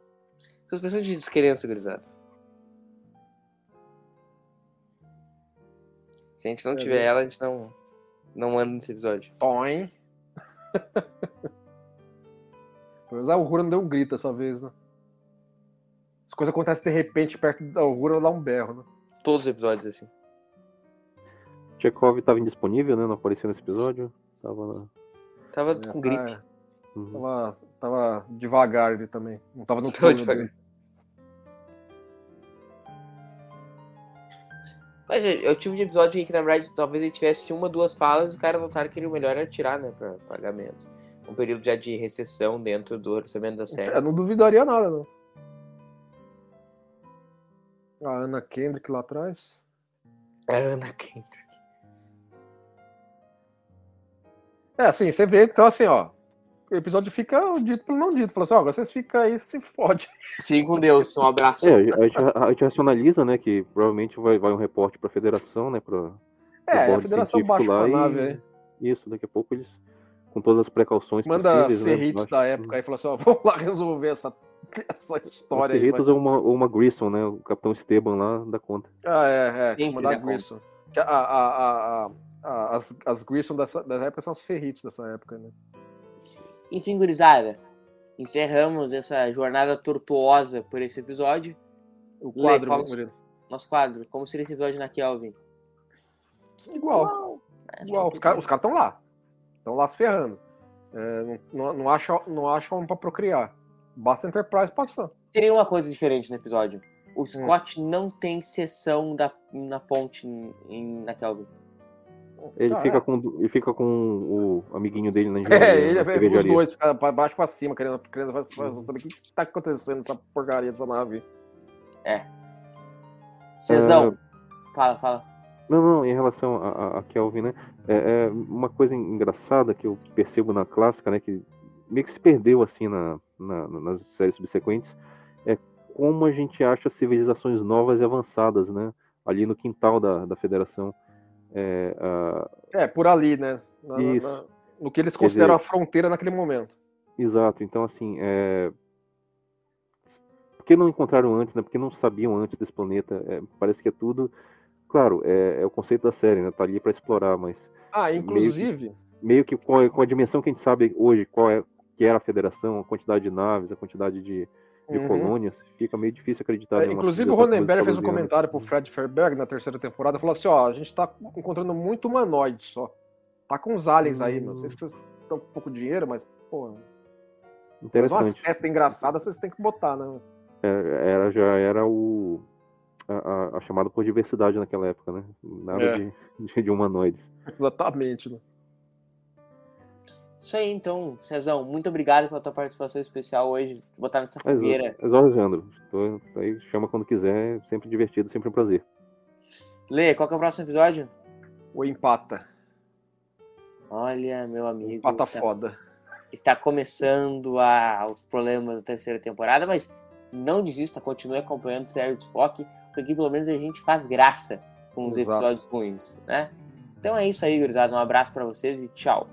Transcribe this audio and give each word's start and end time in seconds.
Suspensão 0.68 1.00
de 1.00 1.16
descrença, 1.16 1.66
gurizada. 1.66 2.04
Se 6.36 6.48
a 6.48 6.50
gente 6.50 6.64
não 6.64 6.72
é 6.72 6.76
tiver 6.76 7.02
ela, 7.02 7.20
a 7.20 7.24
gente 7.24 7.40
não, 7.40 7.72
não 8.34 8.58
anda 8.58 8.72
nesse 8.72 8.92
episódio. 8.92 9.32
Toim. 9.38 9.90
Pois 13.14 13.28
a 13.28 13.36
Uhura 13.36 13.62
não 13.62 13.70
deu 13.70 13.80
um 13.80 13.88
grito 13.88 14.10
dessa 14.10 14.32
vez, 14.32 14.60
né? 14.60 14.72
As 16.26 16.34
coisas 16.34 16.52
acontecem 16.52 16.82
de 16.82 16.90
repente 16.90 17.38
perto 17.38 17.62
da 17.62 17.84
Uhura, 17.84 18.20
dá 18.20 18.28
um 18.28 18.40
berro, 18.40 18.74
né? 18.74 18.82
Todos 19.22 19.42
os 19.42 19.46
episódios 19.46 19.86
assim. 19.86 20.08
Chekhov 21.78 22.18
estava 22.18 22.40
indisponível, 22.40 22.96
né? 22.96 23.06
Não 23.06 23.12
apareceu 23.12 23.48
nesse 23.48 23.60
episódio. 23.60 24.12
Tava. 24.42 24.88
Tava 25.52 25.72
é, 25.72 25.86
com 25.86 26.00
gripe. 26.00 26.32
É. 26.32 26.40
Uhum. 26.96 27.12
Tava, 27.12 27.58
tava 27.80 28.26
devagar 28.30 28.94
ele 28.94 29.06
também. 29.06 29.40
Não 29.54 29.64
tava 29.64 29.80
no 29.80 29.92
turno 29.92 30.26
dele. 30.26 30.50
Mas 35.14 35.24
é, 35.24 35.48
o 35.48 35.54
tipo 35.54 35.76
de 35.76 35.82
episódio 35.82 36.20
em 36.20 36.24
que, 36.24 36.32
na 36.32 36.42
verdade, 36.42 36.74
talvez 36.74 37.00
ele 37.00 37.12
tivesse 37.12 37.52
uma, 37.52 37.68
duas 37.68 37.94
falas 37.94 38.34
e 38.34 38.36
o 38.36 38.40
cara 38.40 38.58
notaram 38.58 38.90
que 38.90 38.98
ele 38.98 39.06
o 39.06 39.10
melhor 39.10 39.36
era 39.36 39.46
tirar, 39.46 39.78
né, 39.78 39.92
pra 39.96 40.14
pagamento. 40.28 40.88
Um 41.28 41.34
período 41.36 41.64
já 41.64 41.76
de 41.76 41.96
recessão 41.96 42.60
dentro 42.60 42.98
do 42.98 43.12
orçamento 43.12 43.58
da 43.58 43.66
série. 43.66 43.96
Eu 43.96 44.02
não 44.02 44.12
duvidaria 44.12 44.64
nada, 44.64 44.90
não. 44.90 45.06
A 48.02 48.24
Ana 48.24 48.42
Kendrick 48.42 48.90
lá 48.90 49.00
atrás. 49.00 49.62
A 50.48 50.56
Ana 50.56 50.92
Kendrick. 50.92 51.44
É, 54.76 54.86
assim, 54.86 55.12
você 55.12 55.24
vê, 55.24 55.44
então 55.44 55.66
assim, 55.66 55.84
ó. 55.84 56.10
O 56.74 56.76
episódio 56.76 57.12
fica 57.12 57.40
dito 57.62 57.84
pelo 57.84 57.98
não 57.98 58.12
dito. 58.12 58.32
Falou 58.32 58.44
assim, 58.44 58.54
ó, 58.54 58.62
vocês 58.64 58.90
ficam 58.90 59.20
aí 59.20 59.38
se 59.38 59.60
fode. 59.60 60.08
Fiquem 60.38 60.66
com 60.66 60.80
Deus, 60.80 61.16
um 61.16 61.22
abraço. 61.22 61.68
É, 61.68 61.72
a 61.72 61.82
gente, 61.82 62.16
a 62.34 62.48
gente 62.48 62.64
racionaliza, 62.64 63.24
né, 63.24 63.38
que 63.38 63.62
provavelmente 63.72 64.18
vai, 64.18 64.36
vai 64.38 64.52
um 64.52 64.56
reporte 64.56 64.98
pra 64.98 65.08
federação, 65.08 65.70
né, 65.70 65.78
pra... 65.78 66.10
É, 66.66 66.92
a 66.92 67.00
federação 67.00 67.40
baixa 67.44 67.72
a 67.72 67.86
nave 67.86 68.20
aí. 68.20 68.40
Isso, 68.80 69.08
daqui 69.08 69.24
a 69.24 69.28
pouco 69.28 69.54
eles, 69.54 69.68
com 70.32 70.40
todas 70.40 70.62
as 70.62 70.68
precauções 70.68 71.24
Manda 71.26 71.70
Cerritos 71.70 72.24
né, 72.24 72.30
da 72.30 72.44
época 72.44 72.74
aí 72.74 72.80
e 72.80 72.82
fala 72.82 72.96
assim, 72.96 73.06
ó, 73.06 73.14
vamos 73.16 73.44
lá 73.44 73.56
resolver 73.56 74.08
essa, 74.08 74.34
essa 74.88 75.18
história 75.18 75.74
aí. 75.76 75.80
Cerritos 75.80 76.08
ou 76.08 76.18
uma, 76.18 76.38
ou 76.38 76.52
uma 76.52 76.66
Grissom, 76.66 77.08
né, 77.08 77.24
o 77.24 77.36
Capitão 77.36 77.70
Esteban 77.70 78.16
lá 78.16 78.38
da 78.46 78.58
conta. 78.58 78.90
Ah, 79.06 79.28
é, 79.28 79.72
é, 79.72 79.76
Sim, 79.76 79.92
mandar 79.92 80.16
Grissom. 80.16 80.58
A, 80.96 81.02
a, 81.02 82.06
a, 82.06 82.10
a, 82.42 82.76
as, 82.76 82.96
as 83.06 83.22
Grissom 83.22 83.54
dessa, 83.54 83.84
dessa 83.84 84.04
época 84.06 84.22
são 84.22 84.34
Cerritos 84.34 84.82
dessa 84.82 85.06
época, 85.06 85.38
né. 85.38 85.50
Enfim, 86.74 86.98
gurizada, 86.98 87.56
encerramos 88.18 88.92
essa 88.92 89.30
jornada 89.30 89.76
tortuosa 89.76 90.60
por 90.60 90.82
esse 90.82 90.98
episódio. 90.98 91.56
O 92.20 92.32
quadro, 92.32 92.68
Lê, 92.76 92.84
como, 92.84 93.12
nosso 93.48 93.68
quadro, 93.68 94.04
como 94.10 94.26
seria 94.26 94.42
esse 94.42 94.54
episódio 94.54 94.80
na 94.80 94.88
Kelvin? 94.88 95.32
Igual. 96.74 97.40
Igual. 97.86 98.08
Os 98.12 98.18
caras 98.18 98.44
estão 98.44 98.72
lá. 98.72 99.00
Estão 99.58 99.76
lá 99.76 99.86
se 99.86 99.96
ferrando. 99.96 100.40
É, 100.92 101.40
não, 101.52 101.72
não, 101.74 101.88
acham, 101.88 102.20
não 102.26 102.48
acham 102.48 102.84
pra 102.84 102.96
procriar. 102.96 103.54
Basta 103.94 104.26
Enterprise 104.26 104.72
passar. 104.72 105.10
Teria 105.32 105.52
uma 105.52 105.64
coisa 105.64 105.88
diferente 105.88 106.28
no 106.28 106.36
episódio. 106.36 106.82
O 107.14 107.22
hum. 107.22 107.26
Scott 107.26 107.80
hum. 107.80 107.88
não 107.88 108.10
tem 108.10 108.42
sessão 108.42 109.14
da, 109.14 109.32
na 109.52 109.78
ponte 109.78 110.26
em, 110.26 111.04
na 111.04 111.14
Kelvin. 111.14 111.46
Ele, 112.56 112.74
ah, 112.74 112.80
fica 112.82 112.98
é. 112.98 113.00
com, 113.00 113.36
ele 113.38 113.48
fica 113.48 113.72
com 113.72 113.84
o 113.84 114.64
amiguinho 114.76 115.10
dele 115.10 115.30
na 115.30 115.40
engenharia. 115.40 115.64
É, 115.74 116.16
ele 116.16 116.36
é 116.36 116.38
os 116.38 116.44
dois, 116.44 116.72
fica 116.72 116.94
pra 116.94 117.12
baixo 117.12 117.36
pra 117.36 117.46
cima, 117.46 117.74
querendo, 117.74 117.98
querendo 117.98 118.32
saber 118.80 118.98
o 118.98 119.02
que, 119.02 119.32
tá 119.34 119.42
acontecendo 119.42 119.98
nessa 119.98 120.14
porcaria 120.32 120.70
dessa 120.70 120.86
nave. 120.86 121.22
É. 122.04 122.26
Cezão, 123.56 124.08
é... 124.08 124.74
fala, 124.74 124.98
fala. 124.98 125.24
Não, 125.68 125.82
não, 125.82 126.04
em 126.04 126.12
relação 126.12 126.56
a, 126.56 126.98
a 126.98 127.02
Kelvin, 127.02 127.42
né? 127.42 127.54
É, 127.88 128.26
é, 128.26 128.28
uma 128.30 128.68
coisa 128.68 128.94
engraçada 128.94 129.74
que 129.74 129.86
eu 129.86 129.98
percebo 130.14 130.52
na 130.52 130.64
clássica, 130.64 131.10
né? 131.10 131.20
Que 131.20 131.42
meio 131.90 132.04
que 132.04 132.12
se 132.12 132.20
perdeu 132.20 132.62
assim 132.62 132.88
na, 132.88 133.18
na, 133.38 133.68
nas 133.68 134.00
séries 134.16 134.36
subsequentes, 134.36 134.94
é 135.46 135.56
como 135.94 136.24
a 136.24 136.32
gente 136.32 136.62
acha 136.62 136.90
civilizações 136.90 137.62
novas 137.62 138.00
e 138.00 138.04
avançadas, 138.04 138.68
né? 138.68 138.92
Ali 139.24 139.46
no 139.46 139.56
quintal 139.56 139.98
da, 139.98 140.26
da 140.26 140.36
Federação. 140.36 140.94
É, 141.54 141.94
é, 142.72 142.86
por 142.88 143.06
ali, 143.06 143.36
né? 143.36 143.60
Na, 143.82 144.02
Isso. 144.02 144.26
Na, 144.26 144.44
no 144.80 144.90
que 144.90 145.00
eles 145.00 145.16
consideram 145.16 145.56
dizer, 145.56 145.66
a 145.66 145.70
fronteira 145.70 146.08
naquele 146.08 146.30
momento. 146.30 146.76
Exato. 147.18 147.62
Então, 147.62 147.84
assim, 147.84 148.16
é... 148.20 148.72
por 150.56 150.66
que 150.66 150.76
não 150.76 150.88
encontraram 150.88 151.34
antes, 151.36 151.54
né? 151.54 151.62
Porque 151.62 151.78
não 151.78 151.90
sabiam 151.92 152.36
antes 152.36 152.58
desse 152.58 152.72
planeta? 152.72 153.24
É, 153.28 153.40
parece 153.58 153.82
que 153.82 153.88
é 153.88 153.92
tudo. 153.92 154.30
Claro, 154.88 155.22
é, 155.24 155.60
é, 155.62 155.66
o 155.66 155.70
conceito 155.70 156.02
da 156.02 156.12
série, 156.12 156.40
né? 156.40 156.50
Tá 156.50 156.64
ali 156.64 156.80
para 156.80 156.90
explorar, 156.90 157.36
mas. 157.36 157.56
Ah, 157.92 158.12
inclusive. 158.12 158.86
Meio 158.86 158.94
que, 159.14 159.26
meio 159.26 159.44
que 159.44 159.56
com, 159.56 159.78
a, 159.78 159.88
com, 159.88 160.02
a, 160.02 160.06
dimensão 160.06 160.42
que 160.42 160.50
a 160.50 160.52
gente 160.52 160.62
sabe 160.62 160.92
hoje, 160.96 161.24
qual 161.26 161.50
é 161.50 161.62
que 161.96 162.04
era 162.04 162.16
a 162.16 162.20
federação, 162.20 162.80
a 162.80 162.84
quantidade 162.84 163.22
de 163.22 163.30
naves, 163.30 163.70
a 163.70 163.76
quantidade 163.76 164.20
de, 164.20 164.48
de 164.90 164.98
uhum. 164.98 165.08
colônias, 165.08 165.54
fica 165.76 165.96
meio 165.96 166.12
difícil 166.12 166.42
acreditar. 166.42 166.82
É, 166.82 166.92
inclusive 166.92 167.30
o 167.30 167.34
Ronenberg 167.34 167.84
fez 167.84 167.98
um 167.98 168.02
comentário 168.02 168.48
pro 168.48 168.60
Fred 168.60 168.90
Fairberg 168.90 169.36
na 169.36 169.46
terceira 169.46 169.78
temporada, 169.78 170.18
falou 170.18 170.32
assim, 170.32 170.48
ó, 170.48 170.66
a 170.66 170.72
gente 170.72 170.94
tá 170.94 171.10
encontrando 171.36 171.72
muito 171.74 172.08
humanoide 172.08 172.62
só. 172.62 172.94
Tá 173.48 173.58
com 173.58 173.74
os 173.74 173.88
aliens 173.88 174.20
aí, 174.20 174.40
meu. 174.40 174.54
Sei 174.54 174.68
que 174.68 174.76
vocês 174.76 175.06
estão 175.22 175.38
com 175.38 175.46
pouco 175.52 175.70
dinheiro, 175.70 176.06
mas, 176.06 176.26
pô... 176.50 176.74
Mas 177.92 178.10
umas 178.10 178.34
testas 178.34 178.70
engraçadas 178.70 179.22
vocês 179.22 179.36
têm 179.36 179.50
que 179.50 179.60
botar, 179.60 179.96
né? 179.96 180.20
É, 180.62 180.68
era, 181.10 181.30
já 181.30 181.58
era 181.58 181.86
o... 181.86 182.40
A, 183.06 183.14
a, 183.14 183.58
a, 183.58 183.60
chamada 183.60 183.90
por 183.90 184.02
diversidade 184.02 184.58
naquela 184.58 184.86
época, 184.86 185.12
né? 185.12 185.24
Nada 185.42 185.84
é. 185.84 186.10
de, 186.38 186.62
de 186.62 186.70
humanoides. 186.70 187.20
Exatamente, 187.46 188.30
né? 188.30 188.38
Isso 190.44 190.58
aí, 190.58 190.70
então, 190.70 191.16
Cezão, 191.22 191.64
muito 191.64 191.88
obrigado 191.88 192.28
pela 192.28 192.38
tua 192.38 192.52
participação 192.52 193.00
especial 193.00 193.48
hoje, 193.48 193.82
botar 193.96 194.20
nessa 194.20 194.38
fogueira. 194.38 194.94
É 194.98 195.06
Alexandre, 195.06 195.62
tô, 195.90 196.20
aí 196.38 196.60
chama 196.70 196.86
quando 196.86 197.06
quiser, 197.06 197.62
sempre 197.70 197.88
divertido, 197.88 198.30
sempre 198.30 198.50
um 198.50 198.52
prazer. 198.52 198.84
Lê, 199.90 200.14
qual 200.14 200.28
que 200.28 200.34
é 200.34 200.36
o 200.36 200.38
próximo 200.38 200.66
episódio? 200.66 201.08
O 201.72 201.82
Empata. 201.82 202.46
Olha, 203.88 204.46
meu 204.46 204.66
amigo. 204.66 204.92
Empata 204.92 205.22
está, 205.22 205.40
foda. 205.40 205.78
Está 206.30 206.54
começando 206.54 207.58
a, 207.58 208.06
os 208.12 208.22
problemas 208.24 208.76
da 208.76 208.82
terceira 208.82 209.18
temporada, 209.18 209.66
mas 209.66 209.90
não 210.30 210.62
desista, 210.62 211.00
continue 211.00 211.38
acompanhando 211.38 211.86
o 211.86 211.88
Série 211.88 212.16
de 212.16 212.28
Foque, 212.28 212.66
porque 212.92 213.14
pelo 213.14 213.30
menos 213.30 213.48
a 213.48 213.56
gente 213.56 213.80
faz 213.80 214.06
graça 214.06 214.62
com 214.94 215.08
os 215.08 215.16
Exato. 215.16 215.38
episódios 215.38 215.64
ruins, 215.64 216.18
né? 216.26 216.50
Então 217.00 217.16
é 217.16 217.26
isso 217.26 217.46
aí, 217.46 217.58
gurizada. 217.58 217.94
Um 217.94 217.98
abraço 217.98 218.30
para 218.30 218.44
vocês 218.44 218.82
e 218.82 218.88
tchau. 218.88 219.26